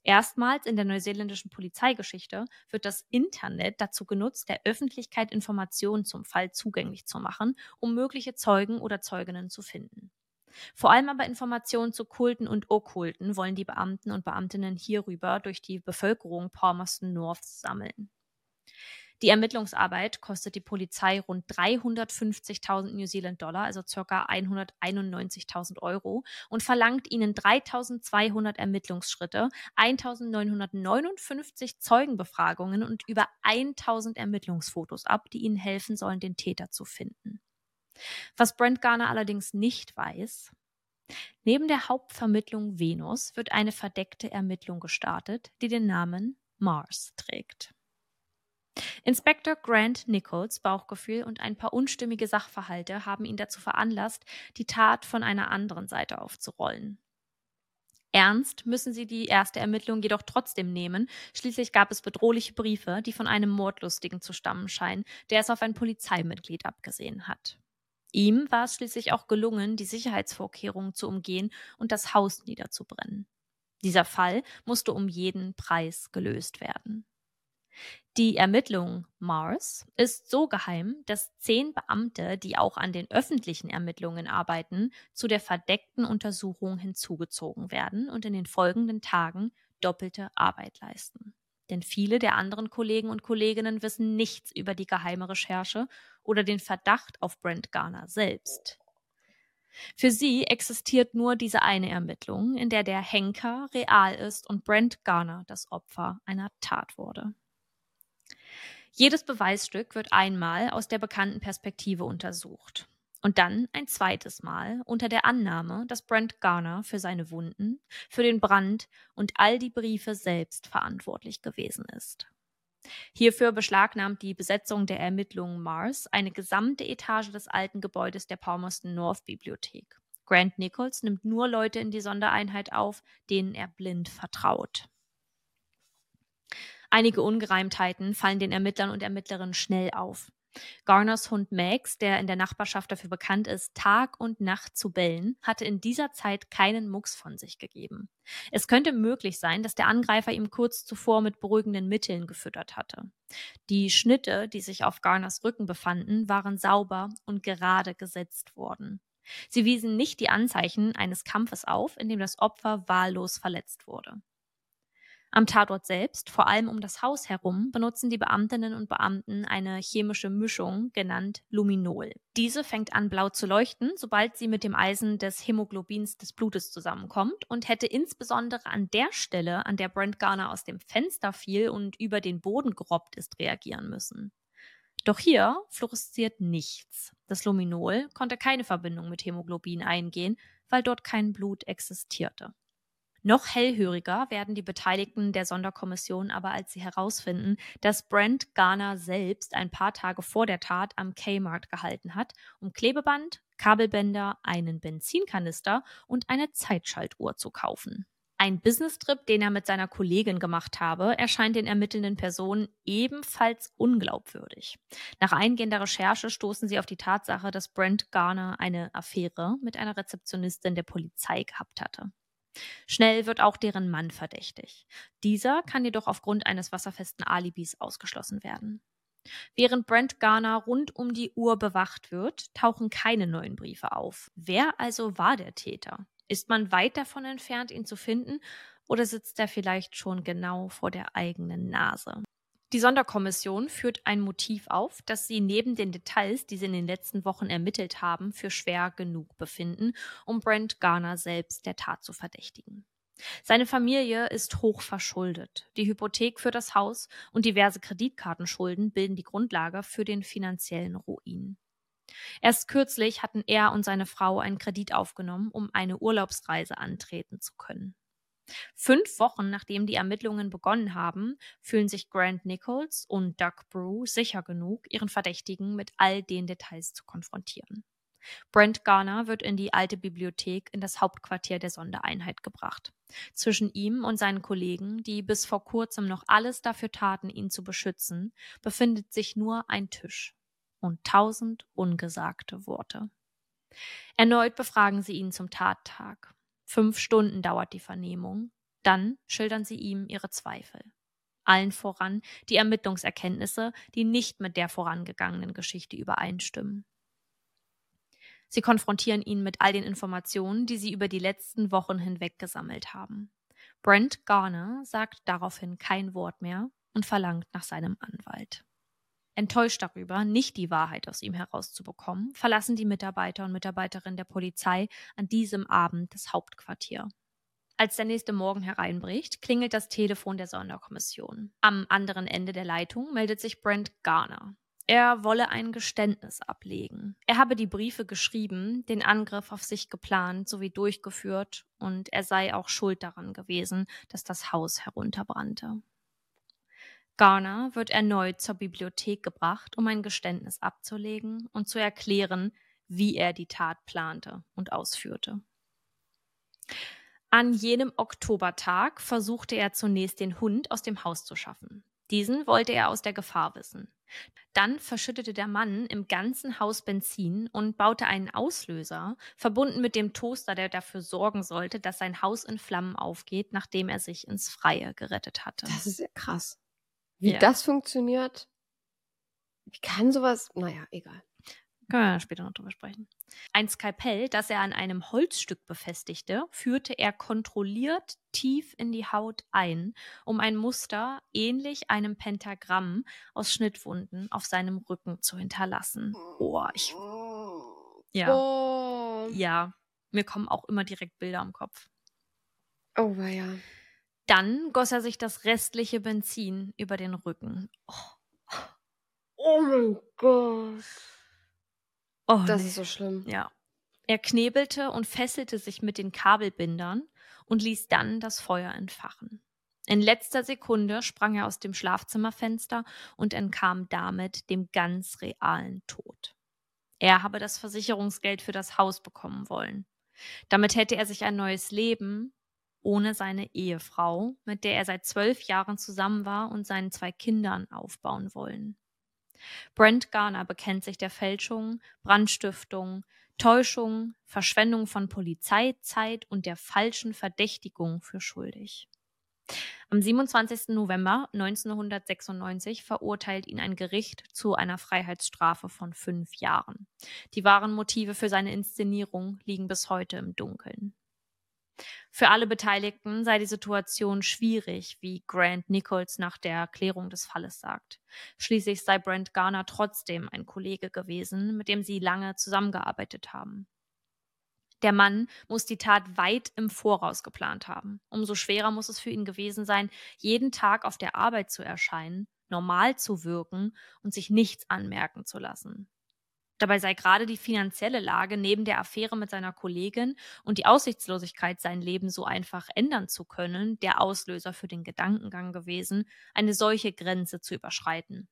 [0.04, 6.52] Erstmals in der neuseeländischen Polizeigeschichte wird das Internet dazu genutzt, der Öffentlichkeit Informationen zum Fall
[6.52, 10.12] zugänglich zu machen, um mögliche Zeugen oder Zeuginnen zu finden.
[10.76, 15.62] Vor allem aber Informationen zu Kulten und Okkulten wollen die Beamten und Beamtinnen hierüber durch
[15.62, 18.10] die Bevölkerung Palmerston North sammeln.
[19.22, 24.26] Die Ermittlungsarbeit kostet die Polizei rund 350.000 New Zealand Dollar, also ca.
[24.26, 35.44] 191.000 Euro, und verlangt ihnen 3.200 Ermittlungsschritte, 1.959 Zeugenbefragungen und über 1.000 Ermittlungsfotos ab, die
[35.44, 37.42] ihnen helfen sollen, den Täter zu finden.
[38.38, 40.52] Was Brent Garner allerdings nicht weiß,
[41.44, 47.74] Neben der Hauptvermittlung Venus wird eine verdeckte Ermittlung gestartet, die den Namen Mars trägt.
[49.04, 54.26] Inspektor Grant Nichols Bauchgefühl und ein paar unstimmige Sachverhalte haben ihn dazu veranlasst,
[54.58, 56.98] die Tat von einer anderen Seite aufzurollen.
[58.14, 61.10] Ernst müssen sie die erste Ermittlung jedoch trotzdem nehmen.
[61.34, 65.62] Schließlich gab es bedrohliche Briefe, die von einem Mordlustigen zu stammen scheinen, der es auf
[65.62, 67.58] ein Polizeimitglied abgesehen hat.
[68.12, 73.26] Ihm war es schließlich auch gelungen, die Sicherheitsvorkehrungen zu umgehen und das Haus niederzubrennen.
[73.84, 77.06] Dieser Fall musste um jeden Preis gelöst werden.
[78.18, 84.28] Die Ermittlung Mars ist so geheim, dass zehn Beamte, die auch an den öffentlichen Ermittlungen
[84.28, 91.34] arbeiten, zu der verdeckten Untersuchung hinzugezogen werden und in den folgenden Tagen doppelte Arbeit leisten.
[91.70, 95.88] Denn viele der anderen Kollegen und Kolleginnen wissen nichts über die geheime Recherche
[96.22, 98.78] oder den Verdacht auf Brent Garner selbst.
[99.96, 105.06] Für sie existiert nur diese eine Ermittlung, in der der Henker real ist und Brent
[105.06, 107.34] Garner das Opfer einer Tat wurde.
[108.94, 112.88] Jedes Beweisstück wird einmal aus der bekannten Perspektive untersucht.
[113.22, 118.24] Und dann ein zweites Mal unter der Annahme, dass Brent Garner für seine Wunden, für
[118.24, 122.28] den Brand und all die Briefe selbst verantwortlich gewesen ist.
[123.14, 128.96] Hierfür beschlagnahmt die Besetzung der Ermittlungen Mars eine gesamte Etage des alten Gebäudes der Palmerston
[128.96, 130.00] North Bibliothek.
[130.26, 134.86] Grant Nichols nimmt nur Leute in die Sondereinheit auf, denen er blind vertraut.
[136.92, 140.30] Einige Ungereimtheiten fallen den Ermittlern und Ermittlerinnen schnell auf.
[140.84, 145.38] Garners Hund Max, der in der Nachbarschaft dafür bekannt ist, Tag und Nacht zu bellen,
[145.42, 148.10] hatte in dieser Zeit keinen Mucks von sich gegeben.
[148.52, 153.04] Es könnte möglich sein, dass der Angreifer ihm kurz zuvor mit beruhigenden Mitteln gefüttert hatte.
[153.70, 159.00] Die Schnitte, die sich auf Garners Rücken befanden, waren sauber und gerade gesetzt worden.
[159.50, 164.22] Sie wiesen nicht die Anzeichen eines Kampfes auf, in dem das Opfer wahllos verletzt wurde.
[165.34, 169.78] Am Tatort selbst, vor allem um das Haus herum, benutzen die Beamtinnen und Beamten eine
[169.78, 172.12] chemische Mischung, genannt Luminol.
[172.36, 176.70] Diese fängt an blau zu leuchten, sobald sie mit dem Eisen des Hämoglobins des Blutes
[176.72, 181.70] zusammenkommt und hätte insbesondere an der Stelle, an der Brent Garner aus dem Fenster fiel
[181.70, 184.34] und über den Boden gerobbt ist, reagieren müssen.
[185.06, 187.16] Doch hier fluoresziert nichts.
[187.28, 192.54] Das Luminol konnte keine Verbindung mit Hämoglobin eingehen, weil dort kein Blut existierte.
[193.24, 199.54] Noch hellhöriger werden die Beteiligten der Sonderkommission aber, als sie herausfinden, dass Brent Garner selbst
[199.54, 205.84] ein paar Tage vor der Tat am Kmart gehalten hat, um Klebeband, Kabelbänder, einen Benzinkanister
[206.08, 208.08] und eine Zeitschaltuhr zu kaufen.
[208.40, 214.80] Ein Business-Trip, den er mit seiner Kollegin gemacht habe, erscheint den ermittelnden Personen ebenfalls unglaubwürdig.
[215.20, 219.96] Nach eingehender Recherche stoßen sie auf die Tatsache, dass Brent Garner eine Affäre mit einer
[219.96, 222.12] Rezeptionistin der Polizei gehabt hatte.
[222.88, 224.86] Schnell wird auch deren Mann verdächtig.
[225.24, 228.82] Dieser kann jedoch aufgrund eines wasserfesten Alibis ausgeschlossen werden.
[229.56, 234.32] Während Brent Garner rund um die Uhr bewacht wird, tauchen keine neuen Briefe auf.
[234.36, 236.06] Wer also war der Täter?
[236.28, 238.40] Ist man weit davon entfernt, ihn zu finden,
[238.88, 242.24] oder sitzt er vielleicht schon genau vor der eigenen Nase?
[242.74, 246.88] Die Sonderkommission führt ein Motiv auf, das sie neben den Details, die sie in den
[246.88, 249.92] letzten Wochen ermittelt haben, für schwer genug befinden,
[250.26, 252.86] um Brent Garner selbst der Tat zu verdächtigen.
[253.44, 255.70] Seine Familie ist hoch verschuldet.
[255.76, 261.58] Die Hypothek für das Haus und diverse Kreditkartenschulden bilden die Grundlage für den finanziellen Ruin.
[262.42, 267.54] Erst kürzlich hatten er und seine Frau einen Kredit aufgenommen, um eine Urlaubsreise antreten zu
[267.58, 267.96] können.
[268.76, 274.44] Fünf Wochen nachdem die Ermittlungen begonnen haben, fühlen sich Grant Nichols und Doug Brew sicher
[274.44, 277.84] genug, ihren Verdächtigen mit all den Details zu konfrontieren.
[278.52, 282.94] Brent Garner wird in die alte Bibliothek in das Hauptquartier der Sondereinheit gebracht.
[283.34, 287.64] Zwischen ihm und seinen Kollegen, die bis vor kurzem noch alles dafür taten, ihn zu
[287.64, 290.36] beschützen, befindet sich nur ein Tisch
[290.80, 293.10] und tausend ungesagte Worte.
[294.18, 296.34] Erneut befragen sie ihn zum Tattag.
[296.72, 298.50] Fünf Stunden dauert die Vernehmung.
[298.82, 300.80] Dann schildern sie ihm ihre Zweifel.
[301.44, 306.86] Allen voran die Ermittlungserkenntnisse, die nicht mit der vorangegangenen Geschichte übereinstimmen.
[308.48, 312.94] Sie konfrontieren ihn mit all den Informationen, die sie über die letzten Wochen hinweg gesammelt
[312.94, 313.34] haben.
[313.82, 318.64] Brent Garner sagt daraufhin kein Wort mehr und verlangt nach seinem Anwalt.
[319.36, 324.90] Enttäuscht darüber, nicht die Wahrheit aus ihm herauszubekommen, verlassen die Mitarbeiter und Mitarbeiterinnen der Polizei
[325.16, 327.08] an diesem Abend das Hauptquartier.
[327.78, 331.52] Als der nächste Morgen hereinbricht, klingelt das Telefon der Sonderkommission.
[331.62, 334.56] Am anderen Ende der Leitung meldet sich Brent Garner.
[334.88, 337.16] Er wolle ein Geständnis ablegen.
[337.26, 342.54] Er habe die Briefe geschrieben, den Angriff auf sich geplant sowie durchgeführt und er sei
[342.54, 345.82] auch schuld daran gewesen, dass das Haus herunterbrannte.
[347.18, 352.52] Garner wird erneut zur Bibliothek gebracht, um ein Geständnis abzulegen und zu erklären,
[352.88, 355.42] wie er die Tat plante und ausführte.
[357.30, 361.84] An jenem Oktobertag versuchte er zunächst den Hund aus dem Haus zu schaffen.
[362.12, 363.94] Diesen wollte er aus der Gefahr wissen.
[364.52, 370.12] Dann verschüttete der Mann im ganzen Haus Benzin und baute einen Auslöser, verbunden mit dem
[370.12, 374.50] Toaster, der dafür sorgen sollte, dass sein Haus in Flammen aufgeht, nachdem er sich ins
[374.50, 375.68] Freie gerettet hatte.
[375.68, 376.61] Das ist ja krass.
[377.22, 377.40] Wie Ja.
[377.40, 378.50] das funktioniert,
[379.66, 381.24] wie kann sowas, naja, egal.
[381.90, 383.08] Können wir später noch drüber sprechen.
[383.54, 389.44] Ein Skalpell, das er an einem Holzstück befestigte, führte er kontrolliert tief in die Haut
[389.52, 389.94] ein,
[390.26, 396.20] um ein Muster ähnlich einem Pentagramm aus Schnittwunden auf seinem Rücken zu hinterlassen.
[396.40, 396.98] Oh, ich,
[398.14, 399.74] ja, Oh, ja,
[400.12, 401.90] mir kommen auch immer direkt Bilder im Kopf.
[402.98, 403.60] oh weia.
[404.32, 407.70] Dann goss er sich das restliche Benzin über den Rücken.
[407.88, 408.56] Oh,
[409.36, 410.86] Oh mein Gott.
[412.28, 412.68] oh Das nee.
[412.70, 413.26] ist so schlimm.
[413.28, 413.52] Ja.
[414.08, 417.04] Er knebelte und fesselte sich mit den Kabelbindern
[417.46, 419.42] und ließ dann das Feuer entfachen.
[419.86, 422.86] In letzter Sekunde sprang er aus dem Schlafzimmerfenster
[423.18, 426.38] und entkam damit dem ganz realen Tod.
[427.00, 429.86] Er habe das Versicherungsgeld für das Haus bekommen wollen.
[430.48, 432.34] Damit hätte er sich ein neues Leben
[432.82, 437.70] ohne seine Ehefrau, mit der er seit zwölf Jahren zusammen war und seinen zwei Kindern
[437.72, 438.76] aufbauen wollen.
[439.76, 443.06] Brent Garner bekennt sich der Fälschung, Brandstiftung,
[443.38, 448.88] Täuschung, Verschwendung von Polizeizeit und der falschen Verdächtigung für schuldig.
[449.90, 450.70] Am 27.
[450.70, 456.88] November 1996 verurteilt ihn ein Gericht zu einer Freiheitsstrafe von fünf Jahren.
[457.34, 460.94] Die wahren Motive für seine Inszenierung liegen bis heute im Dunkeln.
[462.12, 467.60] Für alle Beteiligten sei die Situation schwierig, wie Grant Nichols nach der Erklärung des Falles
[467.60, 468.00] sagt.
[468.38, 473.68] Schließlich sei Brent Garner trotzdem ein Kollege gewesen, mit dem sie lange zusammengearbeitet haben.
[474.82, 478.02] Der Mann muss die Tat weit im Voraus geplant haben.
[478.10, 482.28] Umso schwerer muss es für ihn gewesen sein, jeden Tag auf der Arbeit zu erscheinen,
[482.50, 485.88] normal zu wirken und sich nichts anmerken zu lassen.
[486.62, 491.60] Dabei sei gerade die finanzielle Lage neben der Affäre mit seiner Kollegin und die Aussichtslosigkeit,
[491.60, 496.94] sein Leben so einfach ändern zu können, der Auslöser für den Gedankengang gewesen, eine solche
[496.94, 498.30] Grenze zu überschreiten.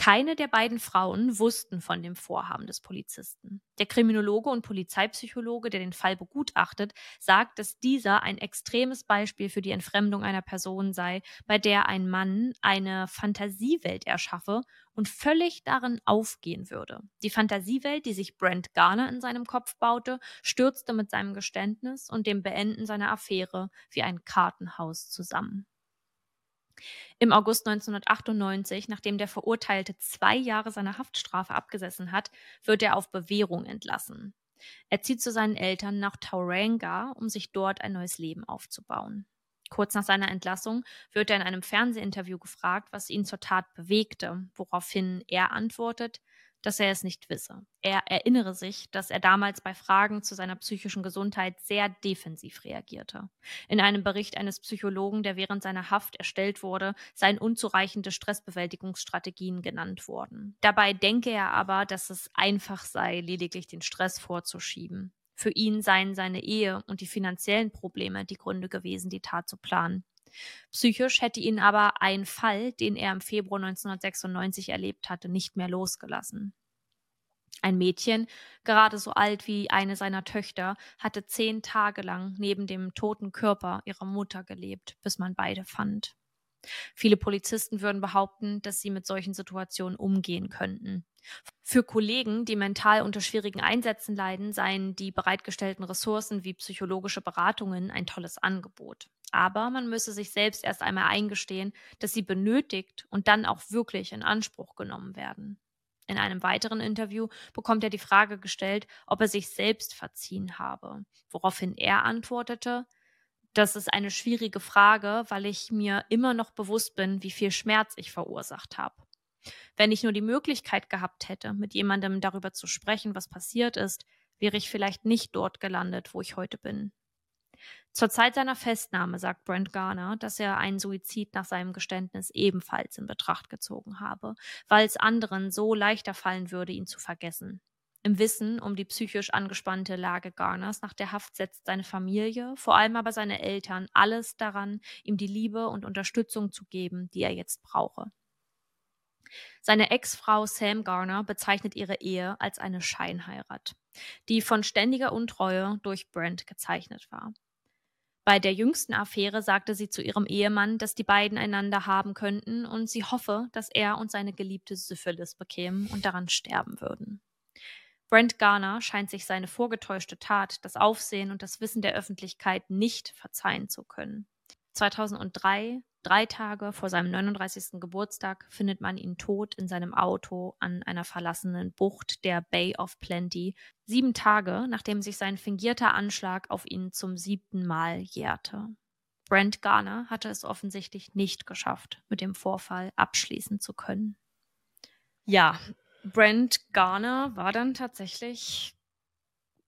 [0.00, 3.60] Keine der beiden Frauen wussten von dem Vorhaben des Polizisten.
[3.78, 9.60] Der Kriminologe und Polizeipsychologe, der den Fall begutachtet, sagt, dass dieser ein extremes Beispiel für
[9.60, 14.62] die Entfremdung einer Person sei, bei der ein Mann eine Fantasiewelt erschaffe
[14.94, 17.02] und völlig darin aufgehen würde.
[17.22, 22.26] Die Fantasiewelt, die sich Brent Garner in seinem Kopf baute, stürzte mit seinem Geständnis und
[22.26, 25.66] dem Beenden seiner Affäre wie ein Kartenhaus zusammen.
[27.18, 32.30] Im August 1998, nachdem der Verurteilte zwei Jahre seiner Haftstrafe abgesessen hat,
[32.64, 34.34] wird er auf Bewährung entlassen.
[34.88, 39.26] Er zieht zu seinen Eltern nach Tauranga, um sich dort ein neues Leben aufzubauen.
[39.70, 44.48] Kurz nach seiner Entlassung wird er in einem Fernsehinterview gefragt, was ihn zur Tat bewegte,
[44.54, 46.20] woraufhin er antwortet,
[46.62, 47.64] dass er es nicht wisse.
[47.82, 53.28] Er erinnere sich, dass er damals bei Fragen zu seiner psychischen Gesundheit sehr defensiv reagierte.
[53.68, 60.08] In einem Bericht eines Psychologen, der während seiner Haft erstellt wurde, seien unzureichende Stressbewältigungsstrategien genannt
[60.08, 60.56] worden.
[60.60, 65.12] Dabei denke er aber, dass es einfach sei, lediglich den Stress vorzuschieben.
[65.40, 69.56] Für ihn seien seine Ehe und die finanziellen Probleme die Gründe gewesen, die Tat zu
[69.56, 70.04] planen.
[70.72, 75.68] Psychisch hätte ihn aber ein Fall, den er im Februar 1996 erlebt hatte, nicht mehr
[75.68, 76.54] losgelassen.
[77.62, 78.26] Ein Mädchen,
[78.64, 83.82] gerade so alt wie eine seiner Töchter, hatte zehn Tage lang neben dem toten Körper
[83.84, 86.14] ihrer Mutter gelebt, bis man beide fand.
[86.94, 91.04] Viele Polizisten würden behaupten, dass sie mit solchen Situationen umgehen könnten.
[91.62, 97.90] Für Kollegen, die mental unter schwierigen Einsätzen leiden, seien die bereitgestellten Ressourcen wie psychologische Beratungen
[97.90, 99.08] ein tolles Angebot.
[99.32, 104.12] Aber man müsse sich selbst erst einmal eingestehen, dass sie benötigt und dann auch wirklich
[104.12, 105.58] in Anspruch genommen werden.
[106.06, 111.04] In einem weiteren Interview bekommt er die Frage gestellt, ob er sich selbst verziehen habe,
[111.30, 112.86] woraufhin er antwortete,
[113.54, 117.94] das ist eine schwierige Frage, weil ich mir immer noch bewusst bin, wie viel Schmerz
[117.96, 118.94] ich verursacht habe.
[119.76, 124.04] Wenn ich nur die Möglichkeit gehabt hätte, mit jemandem darüber zu sprechen, was passiert ist,
[124.38, 126.92] wäre ich vielleicht nicht dort gelandet, wo ich heute bin.
[127.92, 132.98] Zur Zeit seiner Festnahme sagt Brent Garner, dass er einen Suizid nach seinem Geständnis ebenfalls
[132.98, 134.34] in Betracht gezogen habe,
[134.68, 137.60] weil es anderen so leichter fallen würde, ihn zu vergessen.
[138.02, 142.74] Im Wissen um die psychisch angespannte Lage Garners nach der Haft setzt seine Familie, vor
[142.76, 147.34] allem aber seine Eltern, alles daran, ihm die Liebe und Unterstützung zu geben, die er
[147.34, 148.10] jetzt brauche.
[149.60, 153.76] Seine Ex-Frau Sam Garner bezeichnet ihre Ehe als eine Scheinheirat,
[154.28, 157.34] die von ständiger Untreue durch Brent gezeichnet war.
[158.24, 162.66] Bei der jüngsten Affäre sagte sie zu ihrem Ehemann, dass die beiden einander haben könnten
[162.66, 167.22] und sie hoffe, dass er und seine geliebte Syphilis bekämen und daran sterben würden.
[168.08, 173.10] Brent Garner scheint sich seine vorgetäuschte Tat, das Aufsehen und das Wissen der Öffentlichkeit nicht
[173.10, 174.26] verzeihen zu können.
[174.72, 177.80] 2003, drei Tage vor seinem 39.
[177.80, 182.98] Geburtstag, findet man ihn tot in seinem Auto an einer verlassenen Bucht der Bay of
[183.00, 183.54] Plenty,
[183.86, 188.68] sieben Tage nachdem sich sein fingierter Anschlag auf ihn zum siebten Mal jährte.
[189.28, 194.16] Brent Garner hatte es offensichtlich nicht geschafft, mit dem Vorfall abschließen zu können.
[195.24, 195.58] Ja,
[196.02, 198.74] Brent Garner war dann tatsächlich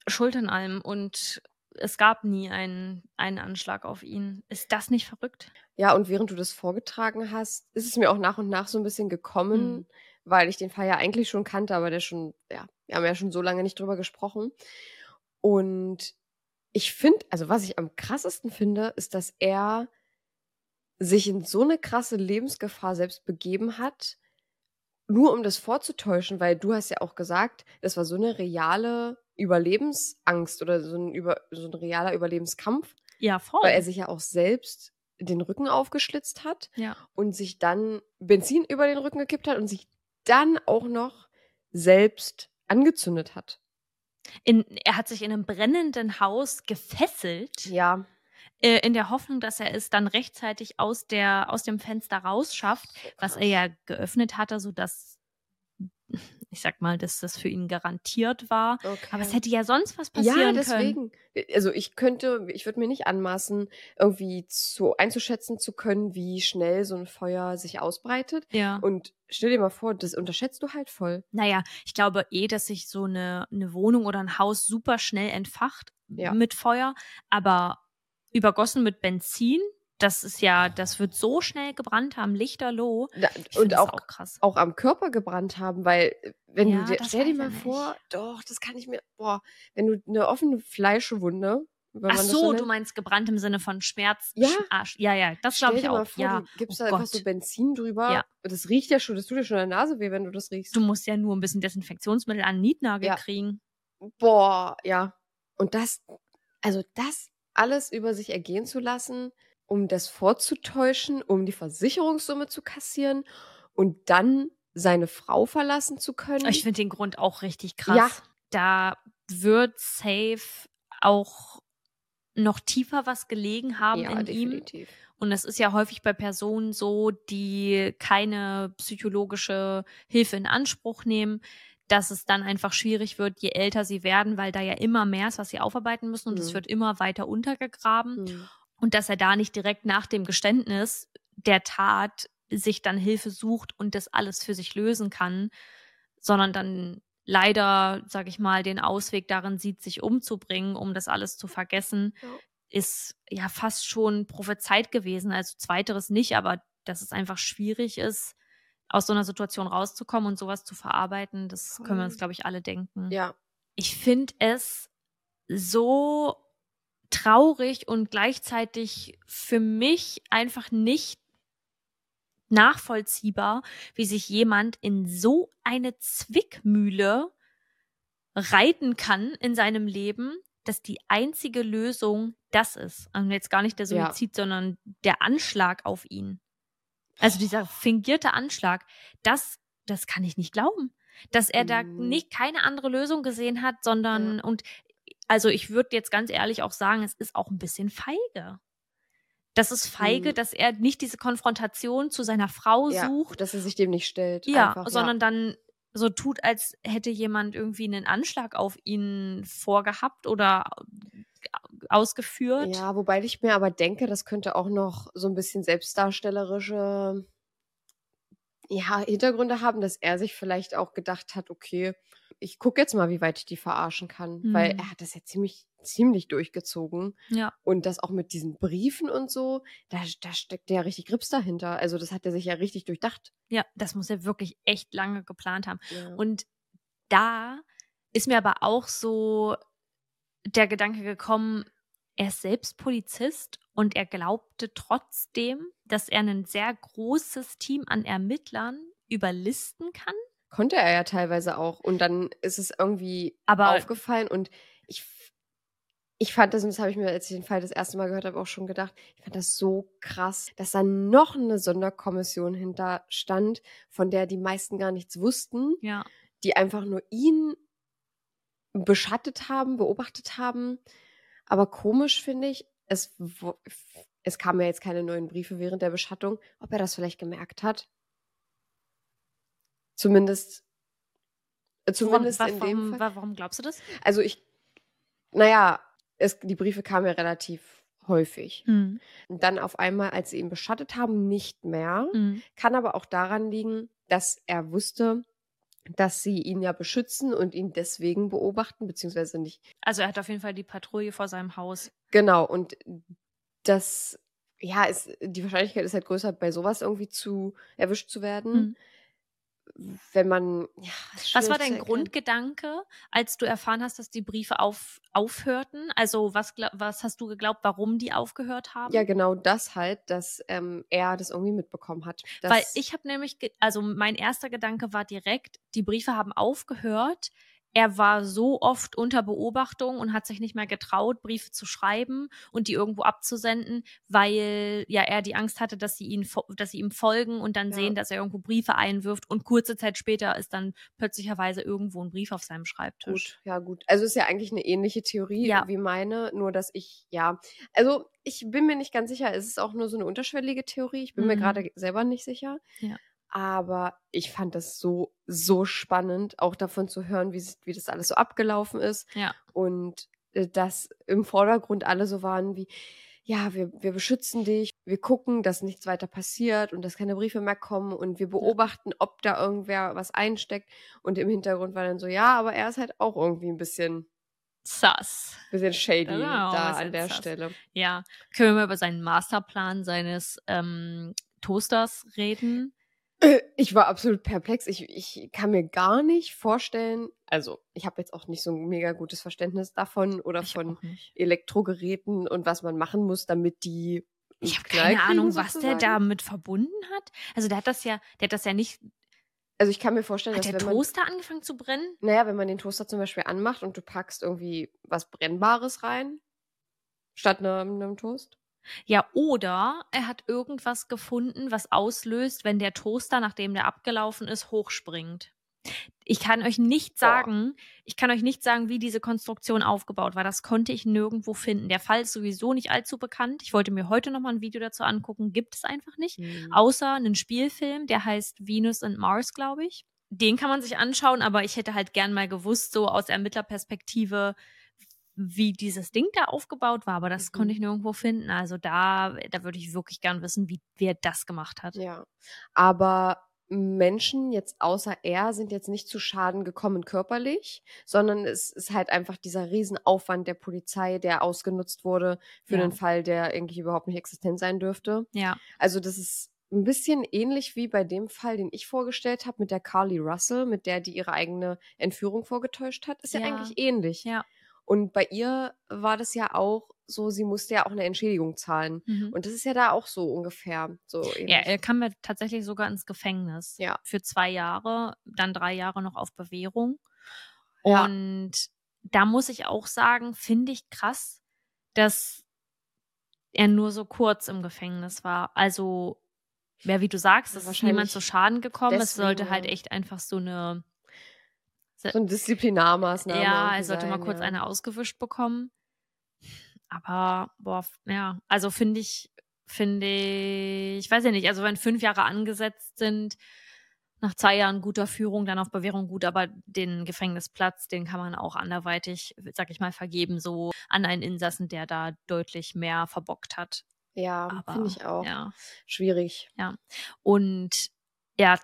[0.08, 1.42] schuld an allem und
[1.74, 4.42] es gab nie einen, einen Anschlag auf ihn.
[4.48, 5.52] Ist das nicht verrückt?
[5.76, 8.78] Ja, und während du das vorgetragen hast, ist es mir auch nach und nach so
[8.78, 9.86] ein bisschen gekommen, mhm.
[10.24, 13.14] weil ich den Fall ja eigentlich schon kannte, aber der schon, ja, wir haben ja
[13.14, 14.52] schon so lange nicht drüber gesprochen.
[15.40, 16.14] Und
[16.72, 19.88] ich finde, also was ich am krassesten finde, ist, dass er
[20.98, 24.18] sich in so eine krasse Lebensgefahr selbst begeben hat,
[25.08, 29.18] nur um das vorzutäuschen, weil du hast ja auch gesagt, das war so eine reale
[29.42, 33.62] Überlebensangst oder so ein, über, so ein realer Überlebenskampf, Ja, voll.
[33.64, 36.96] weil er sich ja auch selbst den Rücken aufgeschlitzt hat ja.
[37.14, 39.86] und sich dann Benzin über den Rücken gekippt hat und sich
[40.24, 41.28] dann auch noch
[41.70, 43.60] selbst angezündet hat.
[44.44, 48.04] In, er hat sich in einem brennenden Haus gefesselt, Ja.
[48.60, 52.88] äh, in der Hoffnung, dass er es dann rechtzeitig aus, der, aus dem Fenster rausschafft,
[53.18, 55.18] was er ja geöffnet hatte, sodass,
[56.52, 58.78] ich sag mal, dass das für ihn garantiert war.
[58.84, 58.98] Okay.
[59.10, 60.56] Aber es hätte ja sonst was ja, passieren können.
[60.56, 61.12] deswegen.
[61.54, 66.84] Also ich könnte, ich würde mir nicht anmaßen, irgendwie zu einzuschätzen zu können, wie schnell
[66.84, 68.46] so ein Feuer sich ausbreitet.
[68.52, 68.76] Ja.
[68.82, 71.24] Und stell dir mal vor, das unterschätzt du halt voll.
[71.32, 75.30] Naja, ich glaube eh, dass sich so eine, eine Wohnung oder ein Haus super schnell
[75.30, 76.34] entfacht Ja.
[76.34, 76.94] mit Feuer,
[77.30, 77.78] aber
[78.30, 79.60] übergossen mit Benzin,
[80.02, 83.08] das ist ja, das wird so schnell gebrannt haben, lichterloh.
[83.50, 84.38] Ich und auch, auch krass.
[84.40, 87.62] auch am Körper gebrannt haben, weil äh, wenn Ja, du dir, stell dir mal nicht.
[87.62, 89.40] vor, doch, das kann ich mir, boah,
[89.74, 91.62] wenn du eine offene Fleischwunde,
[92.04, 94.32] Ach so, nennt, du meinst gebrannt im Sinne von Schmerz.
[94.34, 94.48] Ja.
[94.48, 94.94] Sch- Arsch.
[94.98, 96.06] Ja, ja, das glaube ich dir mal auch.
[96.06, 96.40] vor, ja.
[96.40, 98.10] du gibst Oh da einfach so Benzin drüber.
[98.10, 98.24] Ja.
[98.44, 100.50] Das riecht ja schon, das tut dir schon in der Nase weh, wenn du das
[100.50, 100.74] riechst.
[100.74, 103.16] Du musst ja nur ein bisschen Desinfektionsmittel an den Nietnagel Ja.
[103.16, 103.60] kriegen.
[104.18, 105.14] Boah, ja.
[105.58, 106.00] Und das,
[106.62, 109.30] also das alles über sich ergehen zu lassen,
[109.66, 113.24] um das vorzutäuschen, um die Versicherungssumme zu kassieren
[113.74, 116.46] und dann seine Frau verlassen zu können.
[116.46, 117.96] Ich finde den Grund auch richtig krass.
[117.96, 118.10] Ja.
[118.50, 118.96] Da
[119.30, 120.68] wird safe
[121.00, 121.60] auch
[122.34, 124.50] noch tiefer was gelegen haben ja, in ihm.
[124.50, 124.88] definitiv.
[125.18, 131.40] Und das ist ja häufig bei Personen so, die keine psychologische Hilfe in Anspruch nehmen,
[131.88, 135.28] dass es dann einfach schwierig wird, je älter sie werden, weil da ja immer mehr
[135.28, 136.54] ist, was sie aufarbeiten müssen und es Mhm.
[136.54, 138.26] wird immer weiter untergegraben.
[138.26, 138.48] Hm.
[138.82, 143.78] Und dass er da nicht direkt nach dem Geständnis der Tat sich dann Hilfe sucht
[143.78, 145.50] und das alles für sich lösen kann,
[146.20, 151.36] sondern dann leider, sag ich mal, den Ausweg darin sieht, sich umzubringen, um das alles
[151.36, 152.28] zu vergessen, Ja.
[152.70, 155.30] ist ja fast schon prophezeit gewesen.
[155.30, 158.34] Also zweiteres nicht, aber dass es einfach schwierig ist,
[158.88, 162.44] aus so einer Situation rauszukommen und sowas zu verarbeiten, das können wir uns, glaube ich,
[162.44, 163.12] alle denken.
[163.12, 163.34] Ja,
[163.76, 164.90] Ich finde es
[165.46, 166.36] so
[167.12, 171.20] traurig und gleichzeitig für mich einfach nicht
[172.48, 173.62] nachvollziehbar,
[173.94, 177.32] wie sich jemand in so eine Zwickmühle
[178.34, 183.08] reiten kann in seinem Leben, dass die einzige Lösung das ist.
[183.14, 184.06] Und jetzt gar nicht der Ja.
[184.06, 186.40] Suizid, sondern der Anschlag auf ihn.
[187.18, 188.84] Also dieser fingierte Anschlag,
[189.22, 190.92] das, das kann ich nicht glauben.
[191.30, 192.08] Dass er da Mhm.
[192.08, 194.62] nicht keine andere Lösung gesehen hat, sondern und
[195.28, 198.58] also ich würde jetzt ganz ehrlich auch sagen, es ist auch ein bisschen feige.
[199.54, 200.34] Das ist feige, Mhm.
[200.34, 203.40] dass er nicht diese Konfrontation zu seiner Frau ja, sucht.
[203.40, 204.46] dass er sich dem nicht stellt.
[204.46, 205.56] Ja, einfach, sondern dann
[205.94, 210.64] so tut, als hätte jemand irgendwie einen Anschlag auf ihn vorgehabt oder
[211.90, 212.74] ausgeführt.
[212.74, 217.26] Ja, wobei ich mir aber denke, das könnte auch noch so ein bisschen selbstdarstellerische
[218.70, 221.94] ja, Hintergründe haben, dass er sich vielleicht auch gedacht hat, okay,
[222.42, 224.42] ich gucke jetzt mal, wie weit ich die verarschen kann.
[224.52, 224.78] Weil Mhm.
[224.80, 227.16] er hat das ja ziemlich, ziemlich durchgezogen.
[227.28, 227.52] Ja.
[227.62, 231.78] Und das auch mit diesen Briefen und so, da, da steckt ja richtig Grips dahinter.
[231.78, 233.32] Also das hat er sich ja richtig durchdacht.
[233.48, 235.78] Ja, das muss er wirklich echt lange geplant haben.
[235.90, 236.14] Ja.
[236.14, 236.46] Und
[237.08, 237.60] da
[238.12, 239.56] ist mir aber auch so
[240.44, 241.64] der Gedanke gekommen,
[242.16, 248.04] er ist selbst Polizist und er glaubte trotzdem, dass er ein sehr großes Team an
[248.04, 248.78] Ermittlern
[249.08, 250.14] überlisten kann.
[250.52, 251.80] Konnte er ja teilweise auch.
[251.80, 254.50] Und dann ist es irgendwie Aber aufgefallen und
[254.86, 255.02] ich,
[256.18, 258.08] ich fand das, und das habe ich mir, als ich den Fall das erste Mal
[258.08, 262.52] gehört habe, auch schon gedacht, ich fand das so krass, dass da noch eine Sonderkommission
[262.52, 266.04] hinter stand, von der die meisten gar nichts wussten, ja,
[266.44, 267.54] die einfach nur ihn
[268.74, 270.78] beschattet haben, beobachtet haben.
[271.46, 273.16] Aber komisch finde ich, es,
[274.22, 277.62] es kamen ja jetzt keine neuen Briefe während der Beschattung, ob er das vielleicht gemerkt
[277.62, 277.88] hat.
[279.94, 280.64] Zumindest,
[281.86, 283.00] äh, zumindest warum, in wa- dem warum, Fall.
[283.00, 283.80] wa- warum glaubst du das?
[284.04, 284.42] Also ich,
[285.32, 285.80] naja,
[286.18, 288.64] es, die Briefe kamen ja relativ häufig.
[288.66, 289.00] Hm.
[289.28, 292.08] Und dann auf einmal, als sie ihn beschattet haben, nicht mehr.
[292.12, 292.42] Hm.
[292.56, 295.24] Kann aber auch daran liegen, dass er wusste,
[295.96, 299.60] dass sie ihn ja beschützen und ihn deswegen beobachten, beziehungsweise nicht.
[299.80, 301.90] Also er hat auf jeden Fall die Patrouille vor seinem Haus.
[302.10, 302.76] Genau, und
[303.64, 304.18] das,
[304.60, 308.52] ja, ist, die Wahrscheinlichkeit ist halt größer, bei sowas irgendwie zu erwischt zu werden.
[308.54, 308.76] Hm.
[310.12, 310.68] Wenn man.
[310.80, 310.92] Ja,
[311.34, 311.78] Was war dein.
[311.78, 315.90] Grundgedanke, als du erfahren hast, dass die Briefe auf, aufhörten?
[315.96, 318.92] Also was, was hast du geglaubt, warum die aufgehört haben?
[318.92, 322.22] Ja, genau das halt, dass ähm, er das irgendwie mitbekommen hat.
[322.42, 327.30] Weil ich habe nämlich, also mein erster Gedanke war direkt, die Briefe haben aufgehört.
[327.74, 332.28] Er war so oft unter Beobachtung und hat sich nicht mehr getraut, Briefe zu schreiben
[332.52, 336.78] und die irgendwo abzusenden, weil ja er die Angst hatte, dass sie ihn, dass sie
[336.80, 337.72] ihm folgen und dann Ja.
[337.72, 342.10] sehen, dass er irgendwo Briefe einwirft und kurze Zeit später ist dann plötzlicherweise irgendwo ein
[342.10, 343.36] Brief auf seinem Schreibtisch.
[343.36, 343.82] Gut, ja gut.
[343.88, 345.66] Also ist ja eigentlich eine ähnliche Theorie Ja.
[345.66, 347.40] wie meine, nur dass ich, ja,
[347.72, 351.02] also ich bin mir nicht ganz sicher, es ist auch nur so eine unterschwellige Theorie,
[351.02, 351.36] ich bin mir Mhm.
[351.36, 352.58] gerade selber nicht sicher.
[352.80, 352.98] Ja.
[353.34, 358.08] Aber ich fand das so, so spannend, auch davon zu hören, wie, wie das alles
[358.08, 359.08] so abgelaufen ist.
[359.14, 359.34] Ja.
[359.54, 362.68] Und äh, dass im Vordergrund alle so waren wie,
[363.24, 367.40] ja, wir, wir beschützen dich, wir gucken, dass nichts weiter passiert und dass keine Briefe
[367.40, 370.68] mehr kommen und wir beobachten, ob da irgendwer was einsteckt.
[371.02, 374.10] Und im Hintergrund war dann so, ja, aber er ist halt auch irgendwie ein bisschen,
[374.64, 375.38] Sass.
[375.50, 377.16] bisschen shady auch da an der sus.
[377.16, 377.50] Stelle.
[377.72, 378.04] Ja.
[378.36, 382.74] Können wir mal über seinen Masterplan seines ähm, Toasters reden?
[383.56, 384.66] Ich war absolut perplex.
[384.66, 388.66] Ich, ich kann mir gar nicht vorstellen, also ich habe jetzt auch nicht so ein
[388.66, 390.78] mega gutes Verständnis davon oder Ich von.
[391.14, 394.06] Elektrogeräten und was man machen muss, damit die.
[394.40, 395.78] Ich habe keine kriegen, Ahnung, was der sozusagen.
[395.78, 397.12] damit verbunden hat.
[397.36, 398.80] Also der hat das ja, der hat das ja nicht.
[399.58, 401.96] Also ich kann mir vorstellen, Hat dass der wenn man, Toaster angefangen zu brennen?
[402.00, 406.20] naja, wenn man den Toaster zum Beispiel anmacht und du packst irgendwie was Brennbares rein,
[407.14, 408.38] statt einem, einem Toast.
[408.86, 414.50] Ja, oder er hat irgendwas gefunden, was auslöst, wenn der Toaster, nachdem der abgelaufen ist,
[414.50, 415.32] hochspringt.
[416.04, 417.06] Ich kann euch nicht Boah.
[417.06, 417.54] sagen,
[417.84, 420.24] ich kann euch nicht sagen, wie diese Konstruktion aufgebaut war.
[420.24, 421.68] Das konnte ich nirgendwo finden.
[421.68, 423.42] Der Fall ist sowieso nicht allzu bekannt.
[423.42, 425.32] Ich wollte mir heute noch mal ein Video dazu angucken.
[425.32, 426.18] Gibt es einfach nicht.
[426.50, 429.86] Außer einen Spielfilm, der heißt Venus and Mars, glaube ich.
[430.10, 434.34] Den kann man sich anschauen, aber ich hätte halt gern mal gewusst, so aus Ermittlerperspektive,
[435.14, 437.32] wie dieses Ding da aufgebaut war, aber das Mhm.
[437.32, 438.30] konnte ich nirgendwo finden.
[438.30, 441.76] Also da, da würde ich wirklich gern wissen, wie wer das gemacht hat.
[441.76, 442.04] Ja.
[442.54, 448.70] Aber Menschen jetzt außer er sind jetzt nicht zu Schaden gekommen körperlich, sondern es ist
[448.72, 452.62] halt einfach dieser Riesenaufwand der Polizei, der ausgenutzt wurde für Ja.
[452.62, 455.06] einen Fall, der eigentlich überhaupt nicht existent sein dürfte.
[455.12, 459.36] Ja, Also das ist ein bisschen ähnlich wie bei dem Fall, den ich vorgestellt habe
[459.40, 463.02] mit der Carly Russell, mit der die ihre eigene Entführung vorgetäuscht hat.
[463.02, 463.26] Ist ja, Ja.
[463.26, 464.04] eigentlich ähnlich.
[464.04, 464.24] ja.
[464.64, 468.82] Und bei ihr war das ja auch so, sie musste ja auch eine Entschädigung zahlen.
[468.86, 469.12] Mhm.
[469.12, 471.30] Und das ist ja da auch so ungefähr so ähnlich.
[471.30, 473.56] Ja, er kam ja tatsächlich sogar ins Gefängnis.
[473.58, 473.78] Ja.
[473.82, 476.78] Für zwei Jahre, dann drei Jahre noch auf Bewährung.
[477.64, 477.84] Ja.
[477.84, 478.32] Und
[478.82, 481.22] da muss ich auch sagen, finde ich krass,
[481.74, 482.24] dass
[483.32, 485.30] er nur so kurz im Gefängnis war.
[485.34, 486.00] Also,
[486.60, 488.74] ja, wie du sagst, es ist niemand zu Schaden gekommen.
[488.74, 490.64] es deswegen, sollte halt echt einfach so eine,
[491.90, 493.22] So eine Disziplinarmaßnahme.
[493.22, 494.26] ja, er sollte mal kurz ja.
[494.26, 495.50] eine ausgewischt bekommen.
[496.68, 499.10] Aber, boah, ja, also finde ich,
[499.46, 503.16] finde ich, ich weiß ja nicht, also wenn fünf Jahre angesetzt sind,
[504.00, 508.14] nach zwei Jahren guter Führung, dann auf Bewährung gut, aber den Gefängnisplatz, den kann man
[508.14, 513.36] auch anderweitig, sag ich mal, vergeben, so an einen Insassen, der da deutlich mehr verbockt
[513.36, 513.64] hat.
[513.94, 515.04] Ja, finde ich auch.
[515.04, 515.32] Ja.
[515.66, 516.30] Schwierig.
[517.02, 517.68] Und
[518.18, 518.38] ja,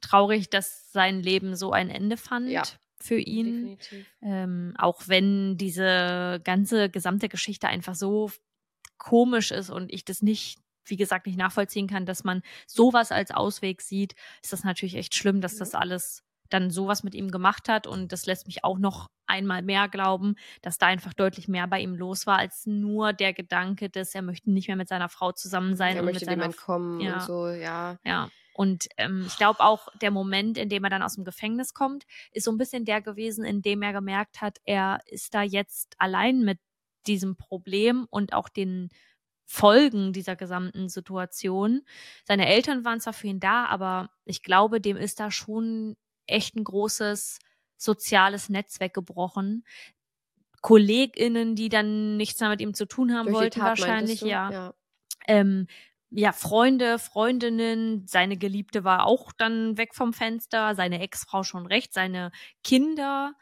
[0.00, 2.62] traurig, dass sein Leben so ein Ende fand Ja,
[3.00, 3.78] für ihn.
[4.22, 8.30] Ähm, auch wenn diese ganze gesamte Geschichte einfach so
[8.98, 13.30] komisch ist und ich das nicht, wie gesagt, nicht nachvollziehen kann, dass man sowas als
[13.30, 17.68] Ausweg sieht, ist das natürlich echt schlimm, dass das alles dann sowas mit ihm gemacht
[17.68, 21.68] hat und das lässt mich auch noch einmal mehr glauben, dass da einfach deutlich mehr
[21.68, 25.08] bei ihm los war als nur der Gedanke, dass er möchte nicht mehr mit seiner
[25.08, 27.14] Frau zusammen sein Er und möchte mit dem seiner entkommen ja.
[27.14, 27.98] und so, ja.
[28.04, 28.28] ja,
[28.60, 32.04] und ähm, ich glaube auch, der Moment, in dem er dann aus dem Gefängnis kommt,
[32.30, 35.94] ist so ein bisschen der gewesen, in dem er gemerkt hat, er ist da jetzt
[35.96, 36.58] allein mit
[37.06, 38.90] diesem Problem und auch den
[39.46, 41.86] Folgen dieser gesamten Situation.
[42.26, 45.96] Seine Eltern waren zwar für ihn da, aber ich glaube, dem ist da schon
[46.26, 47.38] echt ein großes
[47.78, 49.64] soziales Netz weggebrochen.
[50.60, 54.74] KollegInnen, die dann nichts mehr mit ihm zu tun haben Durch wollten, wahrscheinlich, ja ja.
[55.28, 55.66] ähm,
[56.10, 61.92] ja, Freunde, Freundinnen, seine Geliebte war auch dann weg vom Fenster, seine Ex-Frau schon recht,
[61.92, 62.32] seine
[62.64, 63.34] Kinder,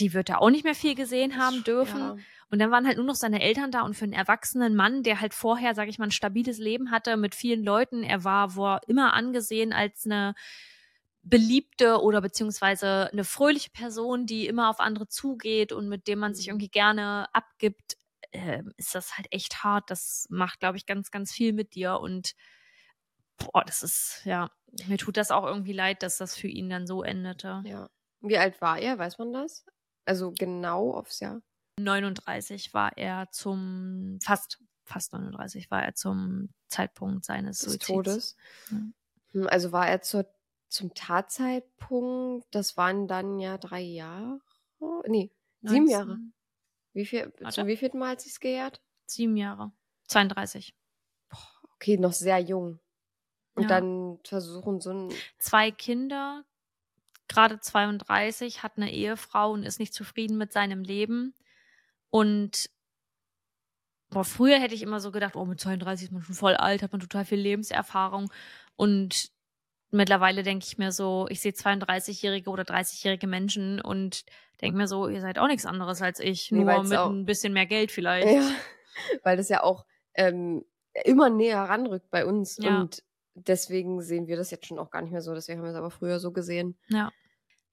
[0.00, 2.00] die wird er auch nicht mehr viel gesehen haben dürfen.
[2.00, 2.16] Ja.
[2.50, 5.20] Und dann waren halt nur noch seine Eltern da und für einen erwachsenen Mann, der
[5.20, 8.78] halt vorher, sag ich mal, ein stabiles Leben hatte mit vielen Leuten, er war wo
[8.86, 10.34] immer angesehen als eine
[11.22, 16.34] beliebte oder beziehungsweise eine fröhliche Person, die immer auf andere zugeht und mit dem man
[16.34, 17.98] sich irgendwie gerne abgibt,
[18.32, 19.90] ähm, ist das halt echt hart.
[19.90, 21.98] Das macht, glaube ich, ganz, ganz viel mit dir.
[22.00, 22.34] Und
[23.38, 24.50] boah, das ist, ja,
[24.86, 27.62] mir tut das auch irgendwie leid, dass das für ihn dann so endete.
[27.64, 27.88] Ja.
[28.20, 28.98] Wie alt war er?
[28.98, 29.64] Weiß man das?
[30.04, 31.40] Also genau aufs Jahr.
[31.78, 37.86] 39 war er zum, fast, fast 39 war er zum Zeitpunkt seines Des Suizids.
[37.86, 38.36] Todes.
[38.70, 38.76] Ja.
[39.32, 40.26] Hm, Also war er zur,
[40.68, 44.40] zum Tatzeitpunkt, das waren dann ja drei Jahre?
[45.06, 45.30] Nee,
[45.62, 46.18] sieben 19 Jahre.
[46.98, 47.54] Wie viel, Warte.
[47.54, 48.82] zum wievielten Mal hat sich's gejährt?
[49.06, 49.70] Sieben Jahre.
[50.08, 50.74] 32.
[51.74, 52.80] Okay, noch sehr jung.
[53.54, 53.68] Und Ja.
[53.68, 55.14] dann versuchen so ein.
[55.38, 56.44] Zwei Kinder,
[57.28, 61.34] gerade 32, hat eine Ehefrau und ist nicht zufrieden mit seinem Leben.
[62.10, 62.68] Und
[64.10, 66.82] boah, früher hätte ich immer so gedacht, oh, mit 32 ist man schon voll alt,
[66.82, 68.28] hat man total viel Lebenserfahrung.
[68.74, 69.30] Und
[69.90, 74.24] mittlerweile denke ich mir so, ich sehe 32-jährige oder 30-jährige Menschen und
[74.60, 77.52] denke mir so, ihr seid auch nichts anderes als ich, Nee, nur mit ein bisschen
[77.52, 78.28] mehr Geld vielleicht.
[78.28, 78.50] Ja,
[79.22, 80.64] weil das ja auch ähm,
[81.04, 82.58] immer näher ranrückt bei uns.
[82.58, 82.80] Ja.
[82.80, 83.02] Und
[83.34, 85.34] deswegen sehen wir das jetzt schon auch gar nicht mehr so.
[85.34, 86.78] Deswegen haben wir es aber früher so gesehen.
[86.88, 87.10] Ja.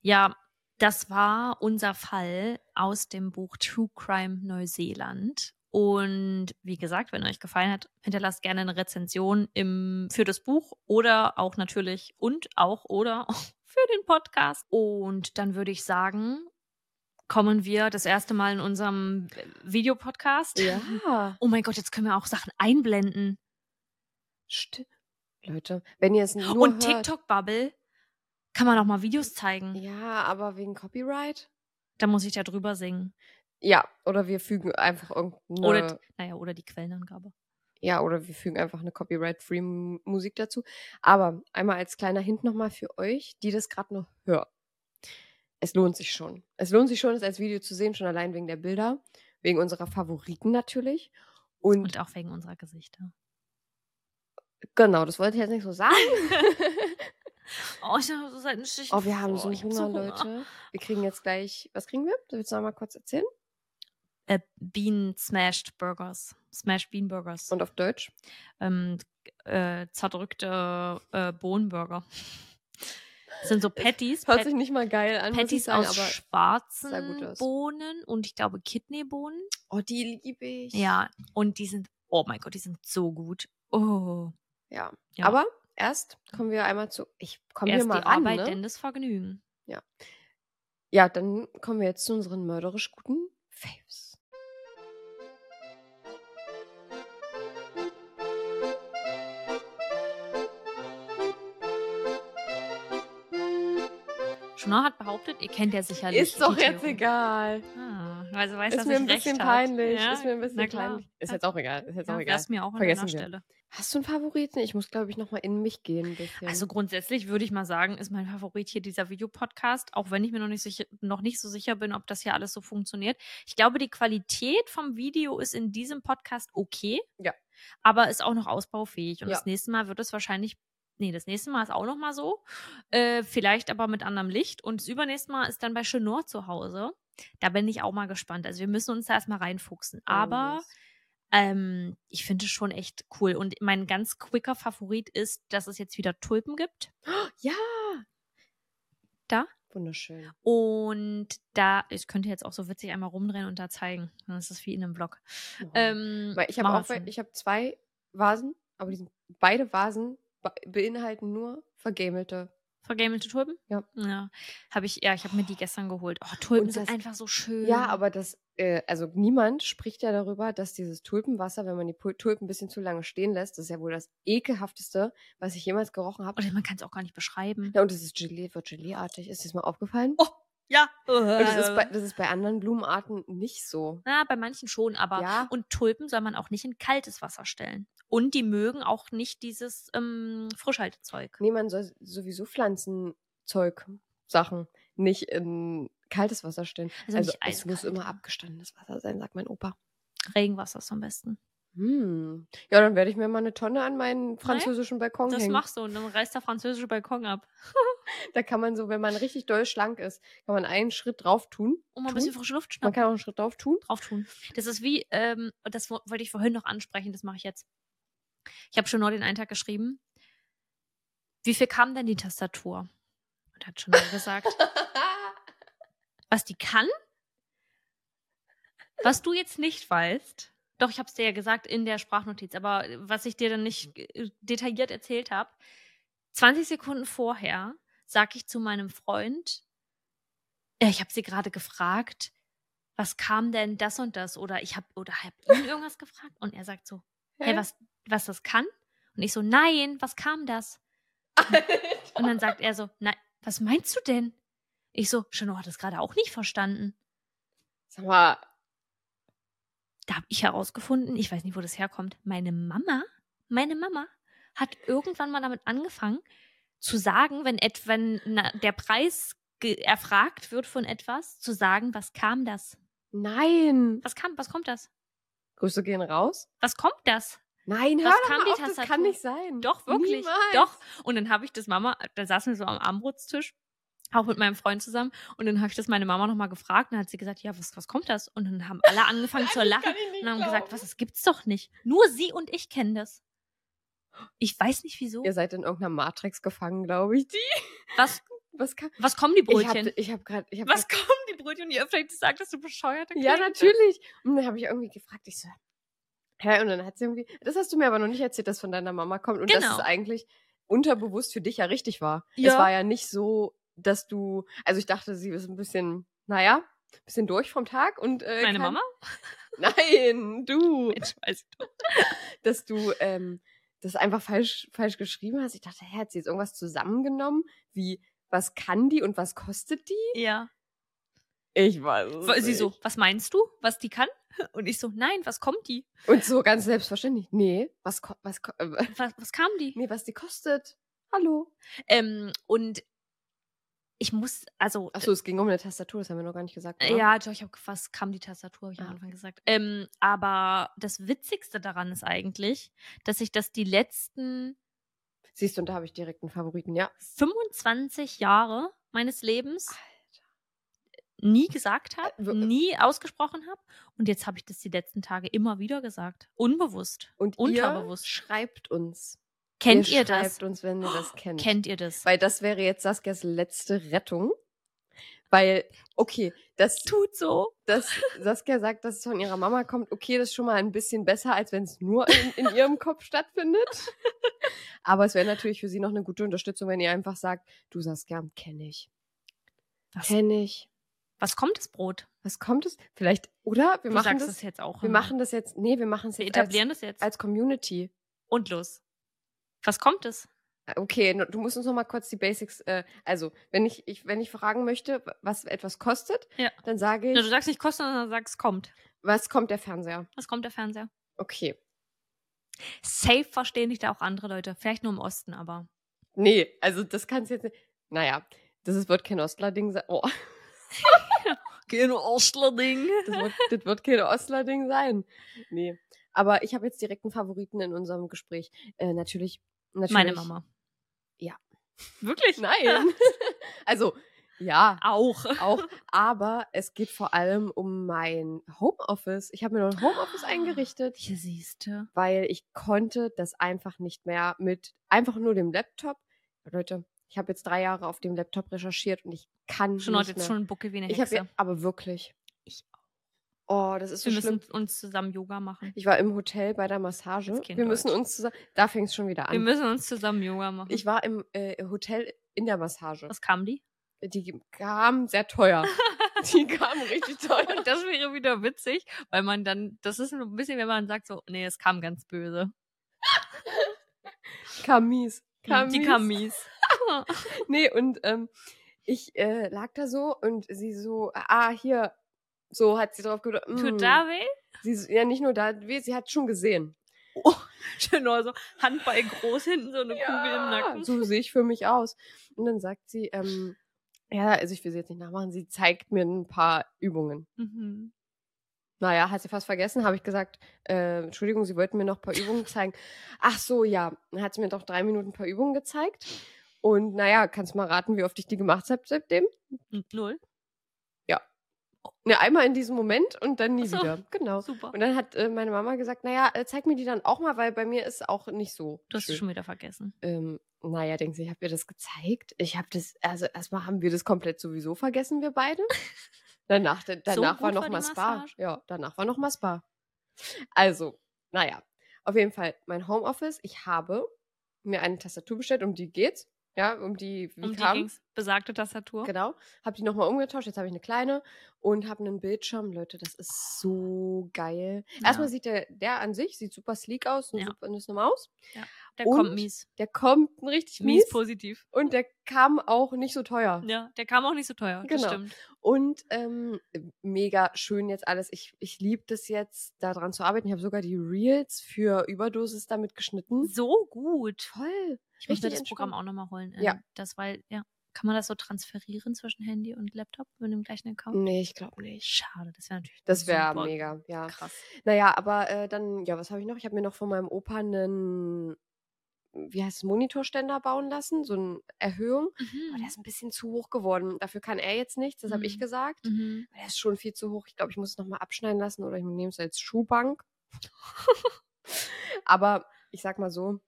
[0.00, 0.36] Ja,
[0.78, 5.54] das war unser Fall aus dem Buch True Crime Neuseeland.
[5.70, 10.72] Und wie gesagt, wenn euch gefallen hat, hinterlasst gerne eine Rezension im, für das Buch
[10.86, 13.26] oder auch natürlich und auch oder
[13.64, 14.64] für den Podcast.
[14.70, 16.38] Und dann würde ich sagen,
[17.28, 19.28] kommen wir das erste Mal in unserem
[19.62, 20.58] Videopodcast.
[20.58, 20.80] Ja.
[21.40, 23.38] Oh mein Gott, jetzt können wir auch Sachen einblenden.
[24.46, 24.88] Stimmt.
[25.44, 27.72] Leute, wenn ihr es nur Und TikTok-Bubble
[28.52, 29.74] kann man auch mal Videos zeigen.
[29.74, 31.50] Ja, aber wegen Copyright?
[31.98, 33.14] Da muss ich da drüber singen.
[33.60, 35.66] Ja, oder wir fügen einfach irgendeine.
[35.66, 37.32] Oder, naja, oder die Quellenangabe.
[37.80, 39.60] ja, oder wir fügen einfach eine Copyright-Free
[40.04, 40.62] Musik dazu.
[41.02, 44.46] Aber einmal als kleiner Hint nochmal für euch, die das gerade noch hören.
[45.60, 46.42] Es lohnt sich schon.
[46.58, 49.02] Es lohnt sich schon, es als Video zu sehen, schon allein wegen der Bilder,
[49.42, 51.10] wegen unserer Favoriten natürlich.
[51.60, 53.10] Und, Und auch wegen unserer Gesichter.
[54.74, 55.94] genau, das wollte ich jetzt nicht so sagen.
[57.80, 58.92] Oh, ich habe so Seitenstiche.
[58.92, 60.44] oh, wir haben so Oh, hab Hunger, Leute.
[60.72, 62.14] Wir kriegen jetzt gleich, was kriegen wir?
[62.30, 63.24] Willst du noch mal kurz erzählen?
[64.26, 66.34] Äh, Bean Smashed Burgers.
[66.52, 67.50] Smashed Bean Burgers.
[67.50, 68.10] Und auf Deutsch?
[68.60, 68.98] ähm,
[69.44, 72.04] äh, zerdrückte äh, Bohnenburger.
[73.40, 74.26] Das sind so Patties.
[74.26, 77.38] Hört Pat sich nicht mal geil an, Patties sagen, aus aber schwarzen aus.
[77.38, 79.40] Bohnen und ich glaube Kidneybohnen.
[79.68, 80.72] oh, die liebe ich.
[80.72, 83.48] Ja, und die sind, oh mein Gott, die sind so gut.
[83.70, 84.32] Oh.
[84.70, 84.92] Ja.
[85.12, 85.26] Ja.
[85.26, 87.06] Aber erst kommen wir einmal zu.
[87.18, 88.26] Ich komme hier mal die ran.
[88.26, 88.44] Arbeit, ne?
[88.44, 89.42] denn das Vergnügen.
[90.96, 94.05] Ja, dann kommen wir jetzt zu unseren mörderisch guten Faves.
[104.72, 106.20] Hat behauptet, ihr kennt ja sicherlich.
[106.20, 106.90] Ist doch jetzt Theorie.
[106.94, 107.62] egal.
[107.78, 110.00] Ah, sie weiß, Ist dass mir ich ein bisschen peinlich.
[110.00, 110.12] Ja?
[110.12, 111.08] Ist mir ein bisschen peinlich.
[111.18, 111.82] Ist jetzt auch egal.
[111.84, 112.40] Ist jetzt Ja, auch egal.
[112.48, 113.08] mir auch an Vergessen wir.
[113.08, 113.42] Stelle.
[113.70, 114.60] Hast du einen Favoriten?
[114.60, 116.46] Ich muss, glaube ich, nochmal in mich gehen ein bisschen.
[116.48, 120.30] Also grundsätzlich würde ich mal sagen, ist mein Favorit hier dieser Videopodcast, auch wenn ich
[120.32, 123.20] mir noch nicht, sicher, noch nicht so sicher bin, ob das hier alles so funktioniert.
[123.46, 127.00] Ich glaube, die Qualität vom Video ist in diesem Podcast okay.
[127.18, 127.34] Ja.
[127.82, 129.22] Aber ist auch noch ausbaufähig.
[129.22, 129.34] Und Ja.
[129.34, 130.56] das nächste Mal wird es wahrscheinlich.
[130.98, 132.42] Nee, das nächste Mal ist auch noch mal so.
[132.90, 134.64] Äh, vielleicht aber mit anderem Licht.
[134.64, 136.92] Und das übernächste Mal ist dann bei Chenor zu Hause.
[137.40, 138.46] Da bin ich auch mal gespannt.
[138.46, 140.00] Also wir müssen uns da erstmal reinfuchsen.
[140.04, 140.66] Aber Oh, yes.
[141.32, 143.34] ähm, ich finde es schon echt cool.
[143.34, 146.92] Und mein ganz quicker Favorit ist, dass es jetzt wieder Tulpen gibt.
[147.40, 147.52] Ja.
[149.28, 149.46] Da?
[149.72, 150.30] Wunderschön.
[150.42, 154.10] Und da, ich könnte jetzt auch so witzig einmal rumdrehen und da zeigen.
[154.26, 155.18] Dann ist das wie in einem Vlog.
[155.62, 155.68] Oh.
[155.74, 157.76] Ähm, ich habe auch, ich habe zwei
[158.12, 160.16] Vasen, aber die sind, beide Vasen
[160.66, 162.52] beinhalten nur vergamelte.
[162.82, 163.56] Vergamelte Tulpen?
[163.68, 163.82] Ja.
[163.94, 164.30] Ja.
[164.70, 166.18] Habe ich, ja, ich habe mir die gestern geholt.
[166.24, 167.66] Oh, Tulpen Und sind das- einfach so schön.
[167.66, 171.96] Ja, aber das, äh, also niemand spricht ja darüber, dass dieses Tulpenwasser, wenn man die
[172.16, 175.64] Tulpen ein bisschen zu lange stehen lässt, das ist ja wohl das ekelhafteste, was ich
[175.66, 176.40] jemals gerochen habe.
[176.40, 177.72] Oder man kann es auch gar nicht beschreiben.
[177.74, 179.28] Ja, und das ist Gelee, wird Geleeartig.
[179.28, 180.14] Ist dir das mal aufgefallen?
[180.18, 180.26] Oh,
[180.68, 180.88] ja.
[181.08, 184.00] Und das ist, bei, das ist bei anderen Blumenarten nicht so.
[184.06, 185.48] Ja, bei manchen schon, aber Ja.
[185.50, 187.88] und Tulpen soll man auch nicht in kaltes Wasser stellen.
[188.08, 191.36] Und die mögen auch nicht dieses ähm, Frischhaltezeug.
[191.40, 193.86] Nee, man soll sowieso Pflanzenzeug,
[194.26, 196.90] Sachen nicht in kaltes Wasser stellen.
[197.08, 199.76] Also Also, es muss immer abgestandenes Wasser sein, sagt mein Opa.
[200.34, 201.38] Regenwasser ist am besten.
[201.74, 202.46] Hm.
[202.70, 205.52] Ja, dann werde ich mir mal eine Tonne an meinen französischen Balkon Das hängen.
[205.52, 207.46] machst du und dann reißt der französische Balkon ab.
[208.34, 211.50] Da kann man so, wenn man richtig doll schlank ist, kann man einen Schritt drauf
[211.50, 211.82] tun.
[211.92, 212.94] Und mal ein bisschen frische Luft Man schnappen.
[212.94, 213.78] kann auch einen Schritt drauf tun.
[213.84, 214.26] drauf tun.
[214.54, 217.66] Das ist wie, ähm, das wo- wollte ich vorhin noch ansprechen, das mache ich jetzt.
[218.70, 220.00] Ich habe schon nur den einen Tag geschrieben.
[221.42, 222.88] Wie viel kam denn die Tastatur?
[223.54, 224.48] Und hat schon gesagt,
[226.30, 226.88] was die kann.
[229.02, 232.54] Was du jetzt nicht weißt, Doch, ich habe es dir ja gesagt in der Sprachnotiz,
[232.54, 235.50] aber was ich dir dann nicht äh, detailliert erzählt habe,
[236.32, 237.74] 20 Sekunden vorher
[238.04, 239.62] sag ich zu meinem Freund,
[240.78, 242.32] ich habe sie gerade gefragt,
[242.96, 246.52] was kam denn das und das oder ich habe oder hab ihn irgendwas gefragt und
[246.54, 247.02] er sagt so,
[247.38, 247.74] hey, was
[248.10, 248.66] was das kann?
[249.16, 250.80] Und ich so, nein, was kam das?
[252.14, 254.34] Und dann sagt er so, nein, was meinst du denn?
[254.92, 256.96] Ich so, Chano hat das gerade auch nicht verstanden.
[257.88, 258.38] Sag mal,
[260.06, 263.02] Da habe ich herausgefunden, ich weiß nicht, wo das herkommt, meine Mama,
[263.48, 264.06] meine Mama
[264.54, 266.20] hat irgendwann mal damit angefangen
[266.78, 272.12] zu sagen, wenn, et, wenn na, der Preis erfragt wird von etwas, zu sagen, was
[272.12, 272.76] kam das?
[273.12, 274.00] nein.
[274.02, 274.90] Was kam, was kommt das?
[275.56, 276.48] Grüße gehen raus.
[276.60, 277.40] Was kommt das?
[277.66, 278.88] Nein, hör Was doch kam mal die auf, das Tastatur?
[278.88, 279.60] kann nicht sein.
[279.60, 280.18] Doch, wirklich.
[280.20, 280.36] Niemals.
[280.54, 280.78] Doch.
[281.04, 283.54] Und dann habe ich das Mama, da saßen wir so am Armbrutstisch,
[284.12, 285.10] auch mit meinem Freund zusammen.
[285.36, 286.90] Und dann habe ich das meine Mama nochmal gefragt.
[286.92, 288.28] Und dann hat sie gesagt, ja, was, was kommt das?
[288.28, 290.72] Und dann haben alle angefangen zu Das lachen und haben gesagt, glauben.
[290.72, 291.70] was, das gibt's doch nicht.
[291.84, 293.22] Nur sie und ich kennen das.
[294.38, 295.24] Ich weiß nicht wieso.
[295.24, 297.26] Ihr seid in irgendeiner Matrix gefangen, glaube ich.
[297.28, 297.36] Die.
[297.98, 298.90] Was, Was kann.
[298.98, 299.68] was kommen die Ich Brötchen?
[299.68, 300.46] habe ich hab gerade.
[300.58, 301.64] Hab was grad- kommen die Brötchen?
[301.66, 304.00] Und ihr vielleicht sagt, dass du bescheuert Ja, natürlich.
[304.24, 305.48] Und dann habe ich irgendwie gefragt, ich so,
[306.38, 306.60] hä?
[306.60, 308.72] Und dann hat sie irgendwie, das hast du mir aber noch nicht erzählt, dass von
[308.72, 309.74] deiner Mama kommt und dass Genau.
[309.74, 310.26] es eigentlich
[310.66, 312.24] unterbewusst für dich ja richtig war.
[312.36, 312.58] Es Ja.
[312.58, 316.56] war ja nicht so, dass du, also ich dachte, sie ist ein bisschen, naja,
[316.94, 318.80] ein bisschen durch vom Tag und äh, Meine kann- Mama?
[319.58, 321.68] Nein, du, Mensch, weiß ich doch.
[322.42, 323.40] dass du ähm,
[323.80, 325.54] das einfach falsch, falsch geschrieben hast.
[325.54, 327.44] Ich dachte, hä, hat sie jetzt irgendwas zusammengenommen?
[327.72, 330.20] Wie, was kann die und was kostet die?
[330.20, 330.48] Ja.
[331.58, 332.58] Ich weiß es Sie nicht.
[332.58, 334.08] so, was meinst du, was die kann?
[334.52, 335.86] Und ich so, nein, was kommt die?
[336.06, 337.28] Und so ganz selbstverständlich.
[337.30, 339.72] Nee, was, was, äh, Was, was kam die?
[339.74, 340.76] nee, was die kostet.
[341.12, 341.50] Hallo.
[341.88, 342.82] Ähm, und
[343.96, 346.54] ich muss, also, Achso, es ging um eine Tastatur, das haben wir noch gar nicht
[346.54, 346.84] gesagt.
[346.84, 346.94] oder?
[346.94, 349.40] ja, doch, ich habe was kam die Tastatur, habe ich am Ah, Anfang gesagt.
[349.46, 352.70] Ähm, aber das Witzigste daran ist eigentlich,
[353.04, 354.58] dass ich das die letzten
[355.32, 356.90] Siehst du, und da habe ich direkt einen Favoriten, ja.
[356.98, 359.74] 25 Jahre meines Lebens
[361.20, 363.60] nie gesagt habe, Äh, nie ausgesprochen habe.
[363.98, 366.28] Und jetzt habe ich das die letzten Tage immer wieder gesagt.
[366.34, 367.12] Unbewusst.
[367.16, 368.04] Und Unterbewusst.
[368.04, 369.18] ihr schreibt uns.
[369.58, 370.18] Kennt ihr ihr das?
[370.26, 371.40] Schreibt uns, wenn ihr das kennt.
[371.40, 372.04] Kennt ihr das?
[372.04, 374.32] Weil das wäre jetzt Saskias letzte Rettung.
[375.30, 375.64] Weil,
[375.96, 377.52] okay, das Tut so.
[377.64, 377.90] dass
[378.20, 381.04] Saskia sagt, dass es von ihrer Mama kommt, okay, das ist schon mal ein bisschen
[381.04, 383.92] besser, als wenn es nur in, in ihrem Kopf stattfindet.
[384.84, 387.80] Aber es wäre natürlich für sie noch eine gute Unterstützung, wenn ihr einfach sagt, du
[387.80, 388.88] Saskia, kenne ich.
[390.06, 390.68] Kenne ich.
[391.18, 392.06] Was kommt das Brot?
[392.22, 392.76] Was kommt es?
[392.94, 393.78] Vielleicht, oder?
[393.82, 394.82] Wir Du machen sagst das, es jetzt auch.
[394.82, 395.00] wir immer.
[395.00, 397.02] machen das jetzt, nee, wir machen es Wir jetzt etablieren als, das jetzt.
[397.02, 397.90] als Community.
[398.28, 398.82] Und los.
[399.64, 400.28] Was kommt es?
[400.74, 404.04] Okay, no- du musst uns noch mal kurz die Basics, äh, also, wenn ich, ich,
[404.04, 406.50] wenn ich fragen möchte, was etwas kostet, Ja.
[406.64, 408.74] dann sage ich, Ja, du sagst nicht kostet, sondern sagst kommt.
[409.02, 410.06] was kommt der Fernseher?
[410.16, 410.88] Was kommt der Fernseher?
[411.18, 411.54] Okay.
[412.82, 414.54] Safe verstehen dich da auch andere Leute.
[414.54, 415.68] Vielleicht nur im Osten, aber.
[416.14, 417.56] Nee, also das kannst jetzt nicht.
[417.90, 418.26] Naja,
[418.64, 419.84] das ist, wird kein Ostler-Ding sein.
[419.88, 420.02] Oh,
[421.68, 422.88] Kein Ostler-Ding.
[423.06, 425.04] das wird, das wird kein Ostler-Ding sein.
[425.50, 425.76] Nee.
[426.12, 428.52] Aber ich habe jetzt direkt einen Favoriten in unserem Gespräch.
[428.78, 429.40] Äh, natürlich,
[429.74, 429.92] natürlich.
[429.92, 430.44] Meine Mama.
[431.18, 431.34] Ja.
[432.00, 432.38] Wirklich?
[432.38, 432.86] Nein.
[433.66, 433.96] also,
[434.38, 435.24] ja, Auch.
[435.40, 435.62] auch.
[435.90, 439.30] Aber es geht vor allem um mein Homeoffice.
[439.32, 440.96] Ich habe mir noch ein Homeoffice eingerichtet.
[440.96, 441.88] Hier siehst du.
[441.94, 445.96] weil ich konnte das einfach nicht mehr mit einfach nur dem Laptop.
[446.44, 450.00] Leute, ich habe jetzt drei Jahre auf dem Laptop recherchiert und ich kann Schon nicht
[450.00, 450.26] heute jetzt mehr.
[450.26, 451.28] schon ein Bucke wie eine ich Hexe.
[451.36, 452.14] aber wirklich.
[452.44, 452.64] Ich
[453.48, 454.34] Oh, das ist so Wir schlimm.
[454.36, 455.70] müssen uns zusammen Yoga machen.
[455.76, 457.32] Ich war im Hotel bei der Massage.
[457.46, 457.96] Wir müssen Deutsch.
[457.98, 458.34] uns zusammen.
[458.54, 459.44] Da fängt es schon wieder Wir an.
[459.44, 460.72] müssen uns zusammen Yoga machen.
[460.72, 463.08] Ich war im äh, Hotel in der Massage.
[463.08, 463.62] Was kam die?
[464.02, 465.64] Die kam sehr teuer.
[466.34, 467.46] Die kam richtig teuer.
[467.56, 471.06] Und das wäre wieder witzig, weil man dann, das ist ein bisschen, wenn man sagt
[471.06, 472.50] so, nee, es kam ganz böse.
[474.64, 475.22] Kam mies.
[475.46, 475.86] Kam die mies.
[475.88, 476.46] kam mies.
[477.48, 478.28] Nee, und ähm,
[478.84, 481.92] ich äh, lag da so und sie so, ah, hier,
[482.50, 483.48] so hat sie drauf gedacht.
[483.48, 483.56] mm.
[483.56, 484.26] Tut da weh?
[484.62, 486.74] Sie, so- ja, nicht nur da, weh, sie hat schon gesehen.
[487.90, 490.84] Genau, so Handball groß hinten, so eine Kugel im Nacken.
[490.84, 491.96] So sehe ich für mich aus.
[492.36, 493.56] Und dann sagt sie, ähm,
[494.08, 497.26] ja, also ich will sie jetzt nicht nachmachen, sie zeigt mir ein paar Übungen.
[497.36, 497.92] Mhm.
[498.78, 502.02] Naja, hat sie fast vergessen, habe ich gesagt, äh, Entschuldigung, sie wollten mir noch ein
[502.02, 502.72] paar Übungen zeigen.
[503.20, 503.92] Ach so, ja.
[504.10, 506.06] Dann hat sie mir doch drei Minuten ein paar Übungen gezeigt.
[506.60, 509.24] Und naja, kannst mal raten, wie oft ich die gemacht habe seitdem?
[509.92, 510.18] Null.
[512.06, 513.78] Ne, einmal in diesem Moment und dann nie so.
[513.78, 514.06] wieder.
[514.12, 514.40] Genau.
[514.40, 514.72] Super.
[514.72, 517.36] Und dann hat äh, meine Mama gesagt, naja, äh, zeig mir die dann auch mal,
[517.36, 518.80] weil bei mir ist auch nicht so.
[518.90, 519.92] Du hast es schon wieder vergessen.
[520.02, 522.32] Ähm, naja, denkst du, ich habe ihr das gezeigt?
[522.38, 525.62] Ich habe das, also erstmal haben wir das komplett sowieso vergessen, wir beide.
[526.48, 528.16] Danach, danach gut war noch mal Spa.
[528.16, 528.34] Massage?
[528.38, 529.62] Ja, danach war noch mal Spa.
[530.54, 530.98] Also,
[531.32, 531.62] naja,
[532.04, 533.38] auf jeden Fall mein Homeoffice.
[533.42, 534.06] Ich habe
[534.62, 536.28] mir eine Tastatur bestellt, um die geht's.
[536.58, 537.90] Ja, um die, wie Um die kam.
[538.14, 539.04] besagte Tastatur.
[539.04, 539.34] Genau.
[539.62, 540.46] Habe die nochmal umgetauscht.
[540.46, 541.22] Jetzt habe ich eine kleine
[541.60, 542.72] und habe einen Bildschirm.
[542.72, 544.82] Leute, das ist so geil.
[545.00, 545.08] Ja.
[545.08, 547.46] Erstmal sieht der, der an sich sieht super sleek aus und Ja.
[547.46, 548.30] super ist eine Maus.
[548.98, 549.68] Der Und kommt mies.
[549.76, 551.66] Der kommt richtig Mies mies positiv.
[551.72, 553.62] und der kam auch nicht so teuer.
[553.66, 554.82] Ja, der kam auch nicht so teuer.
[554.88, 555.12] Das Genau.
[555.12, 555.36] stimmt.
[555.66, 556.60] Und ähm,
[557.02, 558.28] mega schön jetzt alles.
[558.30, 560.46] Ich, ich liebe das jetzt, daran zu arbeiten.
[560.46, 563.48] Ich habe sogar die Reels für Überdosis damit geschnitten.
[563.48, 564.36] So gut.
[564.54, 565.00] Toll.
[565.18, 566.54] Ich muss mir Richtig das Programm auch nochmal holen.
[566.60, 566.74] Ja.
[566.74, 567.64] Ähm, Das, weil, ja.
[567.94, 571.16] Kann man das so transferieren zwischen Handy und Laptop mit dem gleichen Account?
[571.16, 572.06] Nee, ich glaube nicht.
[572.06, 574.28] Schade, das wäre natürlich Das wäre mega, ja.
[574.28, 574.52] krass.
[574.84, 576.56] Naja, aber äh, dann, ja, was habe ich noch?
[576.58, 578.54] Ich habe mir noch von meinem Opa einen,
[579.50, 582.28] wie heißt es, Monitorständer bauen lassen, so eine Erhöhung.
[582.70, 584.16] Aber der ist ein bisschen zu hoch geworden.
[584.20, 585.60] Dafür kann er jetzt nichts, das habe ich Mhm.
[585.60, 586.04] gesagt.
[586.04, 586.46] Mhm.
[586.56, 587.46] Der ist schon viel zu hoch.
[587.46, 590.22] Ich glaube, ich muss es nochmal abschneiden lassen oder ich nehme es als Schuhbank.
[592.24, 593.60] Aber ich sag mal so,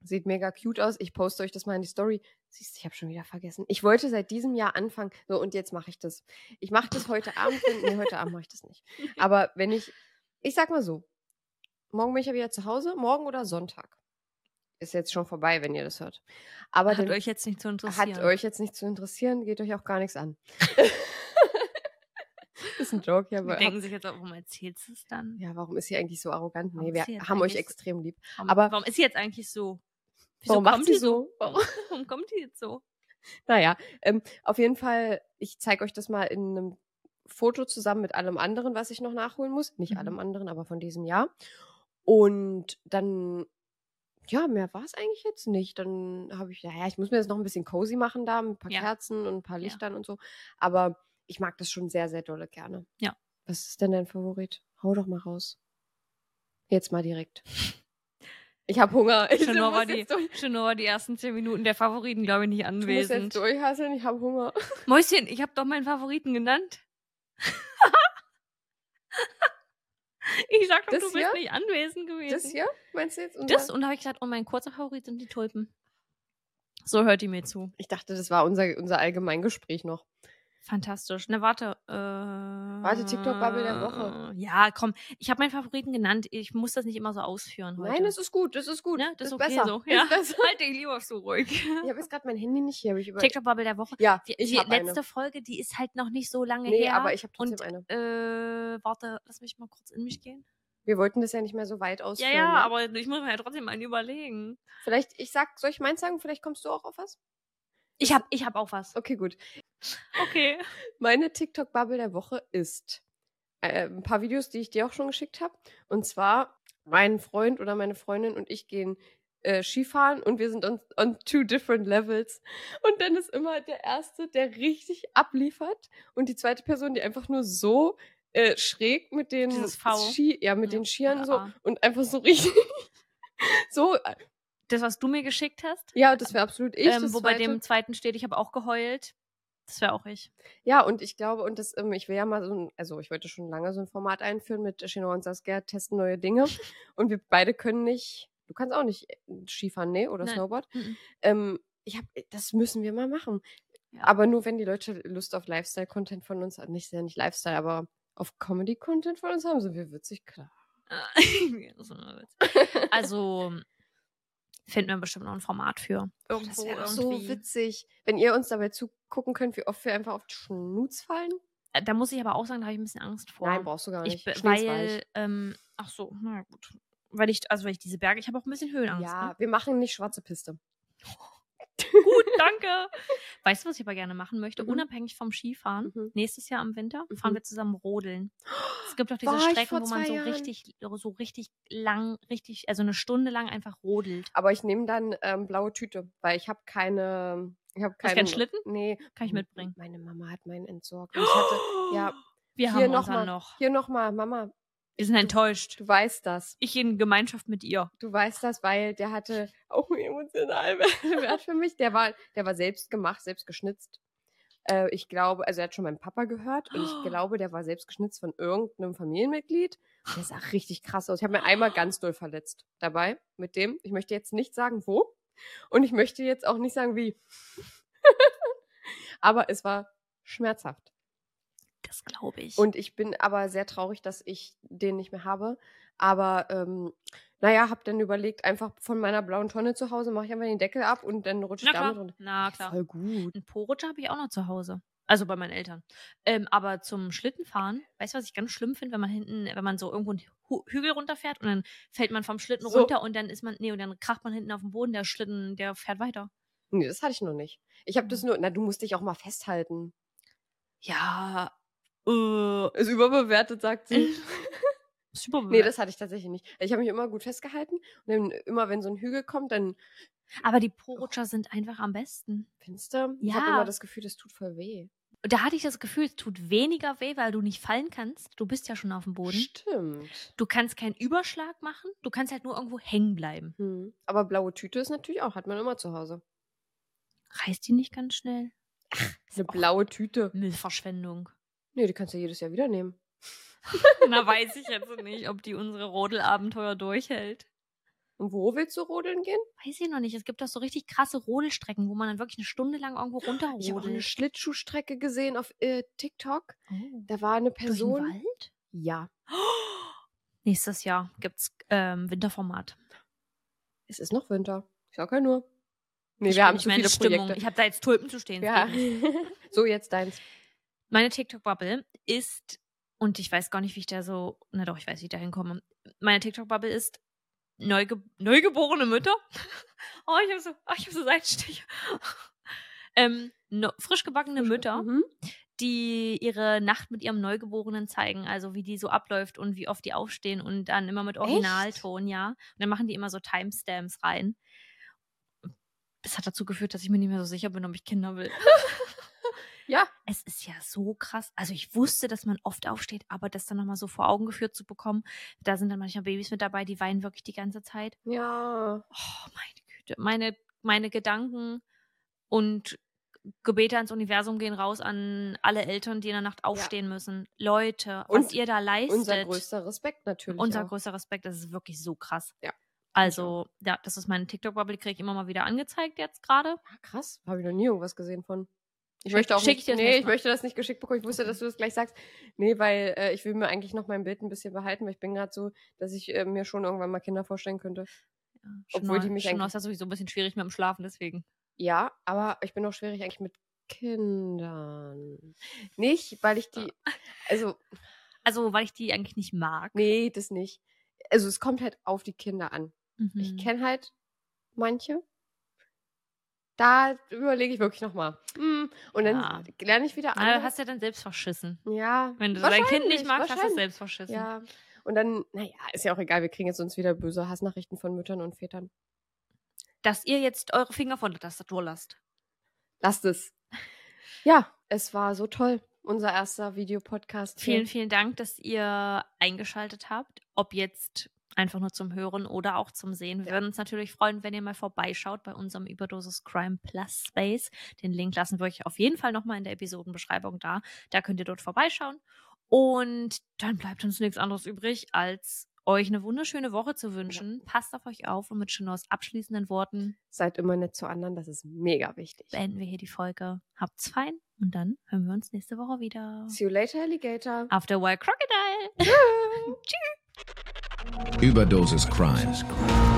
[0.00, 0.96] sieht mega cute aus.
[0.98, 2.22] Ich poste euch das mal in die Story.
[2.50, 3.64] Siehst du, ich habe schon wieder vergessen.
[3.68, 5.10] Ich wollte seit diesem Jahr anfangen.
[5.26, 6.24] So, und jetzt mache ich das.
[6.60, 7.60] Ich mache das heute Abend.
[7.82, 8.84] Nee, heute Abend mache ich das nicht.
[9.18, 9.92] Aber wenn ich,
[10.40, 11.04] ich sag mal so,
[11.90, 13.96] morgen bin ich ja wieder zu Hause, morgen oder Sonntag.
[14.80, 16.22] Ist jetzt schon vorbei, wenn ihr das hört.
[16.70, 18.14] Aber Hat den- euch jetzt nicht zu interessieren.
[18.16, 20.36] hat euch jetzt nicht zu interessieren, geht euch auch gar nichts an.
[22.78, 25.36] ist ein Joke, ja, Die denken sich jetzt auch, warum erzählst du es dann?
[25.38, 26.72] ja, warum ist sie eigentlich so arrogant?
[26.74, 28.16] Warum Nee, wir haben euch extrem lieb.
[28.36, 29.80] Warum, Aber- warum ist sie jetzt eigentlich so?
[30.40, 31.32] Wieso Warum kommt sie die so?
[31.38, 31.54] Warum,
[31.90, 32.82] warum kommt die jetzt so?
[33.48, 36.76] Naja, ähm, auf jeden Fall, ich zeige euch das mal in einem
[37.26, 39.76] Foto zusammen mit allem anderen, was ich noch nachholen muss.
[39.76, 39.98] Nicht Mhm.
[39.98, 41.28] allem anderen, aber von diesem Jahr.
[42.04, 43.44] Und dann,
[44.30, 45.78] ja, mehr war es eigentlich jetzt nicht.
[45.78, 48.52] Dann habe ich, naja, ich muss mir das noch ein bisschen cozy machen da, mit
[48.52, 48.80] ein paar Ja.
[48.80, 49.64] Kerzen und ein paar Ja.
[49.64, 50.18] Lichtern und so.
[50.58, 52.86] Aber ich mag das schon sehr, sehr dolle gerne.
[53.00, 53.16] Ja.
[53.46, 54.62] Was ist denn dein Favorit?
[54.82, 55.58] Hau doch mal raus.
[56.68, 57.42] Jetzt mal direkt.
[58.70, 59.32] Ich habe Hunger.
[59.32, 62.22] Ich Schon nur, war die, jetzt schon nur war die ersten zehn Minuten der Favoriten,
[62.24, 63.34] glaube ich, nicht Ich muss jetzt anwesend.
[63.34, 64.52] durchhasseln, ich habe Hunger.
[64.84, 66.80] Mäuschen, ich habe doch meinen Favoriten genannt.
[70.48, 71.22] ich sag doch, Das du hier?
[71.28, 72.32] bist nicht anwesend gewesen.
[72.34, 73.36] Das hier, meinst du jetzt?
[73.36, 75.72] Das Unser- und da habe ich gesagt, oh, mein kurzer Favorit sind die Tulpen.
[76.84, 77.72] So hört die mir zu.
[77.76, 80.06] Ich dachte, das war unser, unser Allgemeingespräch noch.
[80.68, 81.28] Fantastisch.
[81.28, 81.76] Na, warte.
[81.88, 84.32] Äh, warte, TikTok-Bubble der Woche.
[84.36, 84.92] Ja, komm.
[85.18, 86.26] Ich habe meinen Favoriten genannt.
[86.30, 87.92] Ich muss das nicht immer so ausführen heute.
[87.92, 88.98] Nein, das ist gut, das ist gut.
[88.98, 89.12] ne?
[89.16, 89.66] Das ist ist okay besser.
[89.66, 89.78] so.
[89.86, 90.04] Ist Ja.
[90.08, 90.34] besser.
[90.46, 91.50] Halt dich lieber so ruhig.
[91.50, 92.94] Ich habe jetzt gerade mein Handy nicht hier.
[92.96, 93.96] Ich über TikTok-Bubble der Woche.
[93.98, 95.02] ja, Die, ich die letzte eine.
[95.02, 96.94] Folge, die ist halt noch nicht so lange Nee, her.
[96.96, 98.74] aber ich habe trotzdem und, eine.
[98.76, 100.44] Äh, warte, lass mich mal kurz in mich gehen.
[100.84, 102.32] Wir wollten das ja nicht mehr so weit Ja, ausführen.
[102.32, 102.62] ja, ne?
[102.64, 104.58] aber ich muss mir ja trotzdem einen überlegen.
[104.84, 106.18] Vielleicht, ich sag, soll ich meins sagen?
[106.20, 107.18] Vielleicht kommst du auch auf was?
[107.98, 108.94] Ich hab, ich hab auch was.
[108.96, 109.36] Okay, gut.
[110.22, 110.58] Okay.
[110.98, 113.02] Meine TikTok-Bubble der Woche ist
[113.60, 115.54] äh, ein paar Videos, die ich dir auch schon geschickt habe.
[115.88, 118.96] Und zwar, mein Freund oder meine Freundin und ich gehen
[119.42, 122.40] äh, Skifahren und wir sind on, on two different levels.
[122.82, 127.28] Und dann ist immer der Erste, der richtig abliefert und die zweite Person, die einfach
[127.28, 127.96] nur so
[128.32, 129.50] äh, schräg mit den.
[130.12, 132.52] Ski, ja, mit Ja, den Skiern oder so und einfach so richtig
[133.70, 134.14] so, äh,
[134.68, 136.86] Das, was du mir geschickt hast, ja, das wäre absolut ich.
[136.86, 139.14] ähm, wo bei dem zweiten steht, ich habe auch geheult.
[139.66, 140.32] Das wäre auch ich.
[140.64, 143.10] Ja, und ich glaube, und das, ähm, ich will ja mal so ein, also ich
[143.10, 146.46] wollte schon lange so ein Format einführen mit Chino und Saskia, testen neue Dinge.
[146.96, 149.16] und wir beide können nicht, du kannst auch nicht äh,
[149.46, 150.34] Skifahren, nee, oder Nein.
[150.34, 150.66] Snowboard.
[150.74, 150.96] Mhm.
[151.20, 153.42] Ähm, ich hab, das müssen wir mal machen.
[153.92, 154.04] Ja.
[154.04, 157.56] Aber nur wenn die Leute Lust auf Lifestyle-Content von uns haben, nicht sehr nicht Lifestyle,
[157.56, 160.50] aber auf Comedy-Content von uns haben, sind wir witzig, klar.
[162.20, 162.36] Witz.
[162.90, 163.52] also
[164.68, 166.10] finden wir bestimmt noch ein Format für.
[166.28, 167.26] Irgendwo Das wäre irgendwie.
[167.26, 171.00] so witzig, wenn ihr uns dabei zugucken könnt, wie oft wir einfach auf die Schnutz
[171.02, 171.32] fallen.
[171.72, 173.48] Äh, Da muss ich aber auch sagen, da habe ich ein bisschen Angst vor.
[173.48, 174.26] Nein, brauchst du gar nicht.
[174.26, 176.72] ich, weil, ähm, ach so, na gut.
[177.10, 179.10] Weil ich, also weil ich diese Berge, ich habe auch ein bisschen Höhenangst.
[179.10, 179.34] Ja, Ne?
[179.38, 180.58] wir machen nicht schwarze Piste.
[181.92, 182.66] Gut, danke.
[183.44, 184.64] Weißt du, was ich aber gerne machen möchte?
[184.64, 184.70] Mhm.
[184.70, 186.10] Unabhängig vom Skifahren, Mhm.
[186.14, 187.36] nächstes Jahr im Winter fahren Mhm.
[187.36, 188.30] wir zusammen rodeln.
[188.88, 190.28] Es gibt doch diese War Strecken, wo man so Jahren.
[190.28, 194.28] richtig, so richtig lang, richtig, also eine Stunde lang einfach rodelt.
[194.32, 197.54] Aber ich nehme dann ähm, blaue Tüte, weil ich habe keine.
[197.74, 198.58] Ich habe keinen keinen Schlitten?
[198.64, 198.98] Nee.
[199.14, 199.72] Kann ich mitbringen.
[199.76, 201.16] Meine Mama hat meinen entsorgt.
[201.16, 201.54] Und ich hatte,
[201.94, 202.12] ja,
[202.56, 203.56] Wir hier haben noch unseren mal, noch.
[203.58, 204.50] Hier nochmal, Mama,
[204.98, 205.78] Wir sind enttäuscht.
[205.78, 206.56] du weißt das.
[206.58, 207.88] Ich in Gemeinschaft mit ihr.
[208.00, 210.78] Du weißt das, weil der hatte auch einen emotionalen
[211.22, 211.76] Wert für mich.
[211.76, 214.00] Der war, der war selbst gemacht, selbst geschnitzt.
[214.64, 217.62] Äh, ich glaube, also er hat schon meinen Papa gehört und ich glaube, der war
[217.62, 219.78] selbst geschnitzt von irgendeinem Familienmitglied.
[220.16, 221.20] Der sah richtig krass aus.
[221.20, 223.78] Ich habe mir einmal ganz doll verletzt dabei mit dem.
[223.84, 225.14] Ich möchte jetzt nicht sagen, wo.
[225.70, 227.16] Und ich möchte jetzt auch nicht sagen, wie.
[229.20, 229.92] Aber es war
[230.24, 230.92] schmerzhaft.
[232.04, 232.58] Das glaube ich.
[232.58, 235.58] Und ich bin aber sehr traurig, dass ich den nicht mehr habe.
[235.98, 236.92] Aber ähm,
[237.40, 240.58] naja, hab dann überlegt, einfach von meiner blauen Tonne zu Hause mache ich einfach den
[240.58, 242.14] Deckel ab und dann rutsche Na ich damit runter.
[242.18, 242.70] Na klar.
[242.70, 243.34] Voll gut.
[243.34, 244.80] Einen Po-Rutscher habe ich auch noch zu Hause.
[245.06, 245.82] Also bei meinen Eltern.
[246.26, 249.64] Ähm, aber zum Schlittenfahren, weißt du, was ich ganz schlimm finde, wenn man hinten, wenn
[249.64, 252.80] man so irgendwo einen Hu Hügel runterfährt und dann fällt man vom Schlitten So.
[252.80, 255.04] runter und dann ist man, nee, und dann kracht man hinten auf den Boden, der
[255.04, 256.30] Schlitten, der fährt weiter.
[256.70, 257.58] Nee, das hatte ich noch nicht.
[257.86, 259.94] Ich habe das nur, na, du musst dich auch mal festhalten.
[260.82, 261.57] Ja,
[262.08, 264.14] äh, Ist überbewertet, sagt sie.
[265.12, 266.46] super nee, das hatte ich tatsächlich nicht.
[266.60, 269.74] Ich habe mich immer gut festgehalten und dann immer, wenn so ein Hügel kommt, dann
[270.42, 272.46] Aber die Po-Rutscher sind einfach am besten.
[272.60, 273.34] findest du, ich Ja.
[273.34, 274.88] habe immer das Gefühl, das tut voll weh.
[275.22, 278.28] Da hatte ich das Gefühl, es tut weniger weh, weil du nicht fallen kannst.
[278.36, 279.32] Du bist ja schon auf dem Boden.
[279.36, 280.32] Stimmt.
[280.36, 281.90] Du kannst keinen Überschlag machen.
[282.02, 283.54] Du kannst halt nur irgendwo hängen bleiben.
[283.58, 283.94] Hm.
[284.06, 286.22] Aber blaue Tüte ist natürlich auch, hat man immer zu Hause.
[287.30, 288.52] Reißt die nicht ganz schnell?
[289.34, 290.30] Eine blaue Tüte.
[290.34, 291.28] Müllverschwendung.
[291.78, 292.98] Nee, die kannst du jedes Jahr wieder nehmen.
[294.08, 297.46] Na, weiß ich jetzt nicht, ob die unsere Rodelabenteuer durchhält.
[298.16, 299.38] Und wo willst du rodeln gehen?
[299.64, 300.14] Weiß ich noch nicht.
[300.14, 303.18] Es gibt doch so richtig krasse Rodelstrecken, wo man dann wirklich eine Stunde lang irgendwo
[303.22, 304.02] Ich habe eine runterrodelt.
[304.02, 306.54] Schlittschuhstrecke gesehen auf äh, TikTok.
[306.68, 306.74] Oh.
[307.06, 308.02] Da war eine Durch den Person.
[308.02, 308.52] Wald?
[308.72, 309.08] Ja.
[310.42, 312.76] Nächstes Jahr gibt's ähm, Winterformat.
[313.86, 314.68] Es ist noch Winter.
[314.90, 315.48] Ich sag ja nur.
[316.18, 317.18] Nee, Ich wir haben zu viele Stimmung.
[317.18, 317.38] Projekte.
[317.38, 318.42] Ich habe da jetzt Tulpen zu stehen.
[318.42, 318.66] Ja.
[319.52, 320.20] So, jetzt deins.
[320.90, 322.60] Meine TikTok-Bubble ist,
[322.98, 325.10] und ich weiß gar nicht, wie ich da so, na doch, ich weiß, wie ich
[325.10, 325.62] da hinkomme.
[326.00, 326.98] Meine TikTok-Bubble ist
[327.58, 329.14] neuge neugeborene Mütter.
[330.06, 331.64] oh, ich habe so, oh, ich hab so Seitenstiche.
[332.96, 335.04] ähm, no, frisch gebackene Mütter, Mhm.
[335.60, 339.84] die ihre Nacht mit ihrem Neugeborenen zeigen, also wie die so abläuft und wie oft
[339.84, 342.28] die aufstehen und dann immer mit Originalton, ja.
[342.28, 344.36] Und dann machen die immer so Timestamps rein.
[346.02, 348.16] Das hat dazu geführt, dass ich mir nicht mehr so sicher bin, ob ich Kinder
[348.16, 348.30] will.
[349.68, 349.86] Ja.
[350.06, 351.30] Es ist ja so krass.
[351.36, 354.56] Also ich wusste, dass man oft aufsteht, aber das dann nochmal so vor Augen geführt
[354.56, 355.04] zu bekommen,
[355.40, 357.96] da sind dann manchmal Babys mit dabei, die weinen wirklich die ganze Zeit.
[358.04, 358.82] Ja.
[358.88, 359.94] Oh, meine Güte.
[359.98, 361.62] Meine, meine Gedanken
[362.28, 362.78] und
[363.42, 367.28] Gebete ans Universum gehen raus an alle Eltern, die in der Nacht aufstehen müssen.
[367.36, 368.96] Leute, was Und ihr da leistet.
[368.96, 370.40] Unser größter Respekt natürlich.
[370.40, 370.68] Unser auch.
[370.68, 372.32] größter Respekt, das ist wirklich so krass.
[372.42, 372.52] Ja.
[372.94, 376.56] Also, ja, das ist meine TikTok-Bubble, die kriege ich immer mal wieder angezeigt jetzt gerade.
[376.64, 377.20] Ah, krass.
[377.26, 378.48] Habe ich noch nie irgendwas gesehen von.
[379.04, 381.00] Ich möchte auch schick ich nicht, das nee, ich möchte das nicht geschickt bekommen.
[381.00, 381.96] Ich wusste, dass du das gleich sagst.
[382.36, 384.98] Nee, weil äh, ich will mir eigentlich noch mein Bild ein bisschen behalten, weil ich
[385.00, 387.84] bin gerade so, dass ich äh, mir schon irgendwann mal Kinder vorstellen könnte.
[388.42, 390.82] Ja, Obwohl die mich Chanel eigentlich- ist ja sowieso ein bisschen schwierig mit dem Schlafen,
[390.82, 391.24] deswegen.
[391.56, 393.34] Ja, aber ich bin auch schwierig eigentlich mit
[393.68, 395.34] Kindern.
[395.76, 396.72] Nicht, weil ich die.
[397.28, 397.56] Also,
[398.24, 399.74] Also, weil ich die eigentlich nicht mag.
[399.74, 400.60] nee, das nicht.
[401.10, 402.72] Also, es kommt halt auf die Kinder an.
[402.96, 403.12] Mhm.
[403.14, 403.92] Ich kenne halt
[404.54, 405.02] manche.
[406.58, 408.18] Da überlege ich wirklich nochmal.
[408.36, 409.42] Hm, und dann Ja.
[409.60, 410.38] lerne ich wieder andere.
[410.38, 411.58] du hast ja dann selbst verschissen.
[411.64, 414.12] ja, Wenn du dein Kind nicht magst, hast du es selbst verschissen.
[414.14, 414.42] Ja.
[414.84, 417.94] Und dann, naja, ist ja auch egal, wir kriegen jetzt uns wieder böse Hassnachrichten von
[417.94, 418.70] Müttern und Vätern.
[419.82, 421.96] Dass ihr jetzt eure Finger von der Tastatur lasst.
[422.80, 423.32] Lasst es.
[424.24, 425.62] Ja, es war so toll.
[425.82, 427.40] Unser erster Videopodcast.
[427.40, 430.20] Vielen, vielen Dank, dass ihr eingeschaltet habt.
[430.34, 433.20] Ob jetzt einfach nur zum Hören oder auch zum Sehen.
[433.20, 433.32] Wir Ja.
[433.34, 437.50] würden uns natürlich freuen, wenn ihr mal vorbeischaut bei unserem Überdosis Crime Plus Space.
[437.82, 440.60] Den Link lassen wir euch auf jeden Fall nochmal in der Episodenbeschreibung da.
[440.90, 441.98] Da könnt ihr dort vorbeischauen.
[442.48, 447.42] Und dann bleibt uns nichts anderes übrig, als euch eine wunderschöne Woche zu wünschen.
[447.44, 451.28] Passt auf euch auf und mit Chinos abschließenden Worten Seid immer nett zu anderen, das
[451.28, 452.26] ist mega wichtig.
[452.32, 453.42] beenden wir hier die Folge.
[453.54, 456.24] Habt's fein und dann hören wir uns nächste Woche wieder.
[456.28, 457.46] See you later, Alligator.
[457.50, 458.70] Auf der Wild Crocodile.
[461.20, 462.97] Überdosis Crime.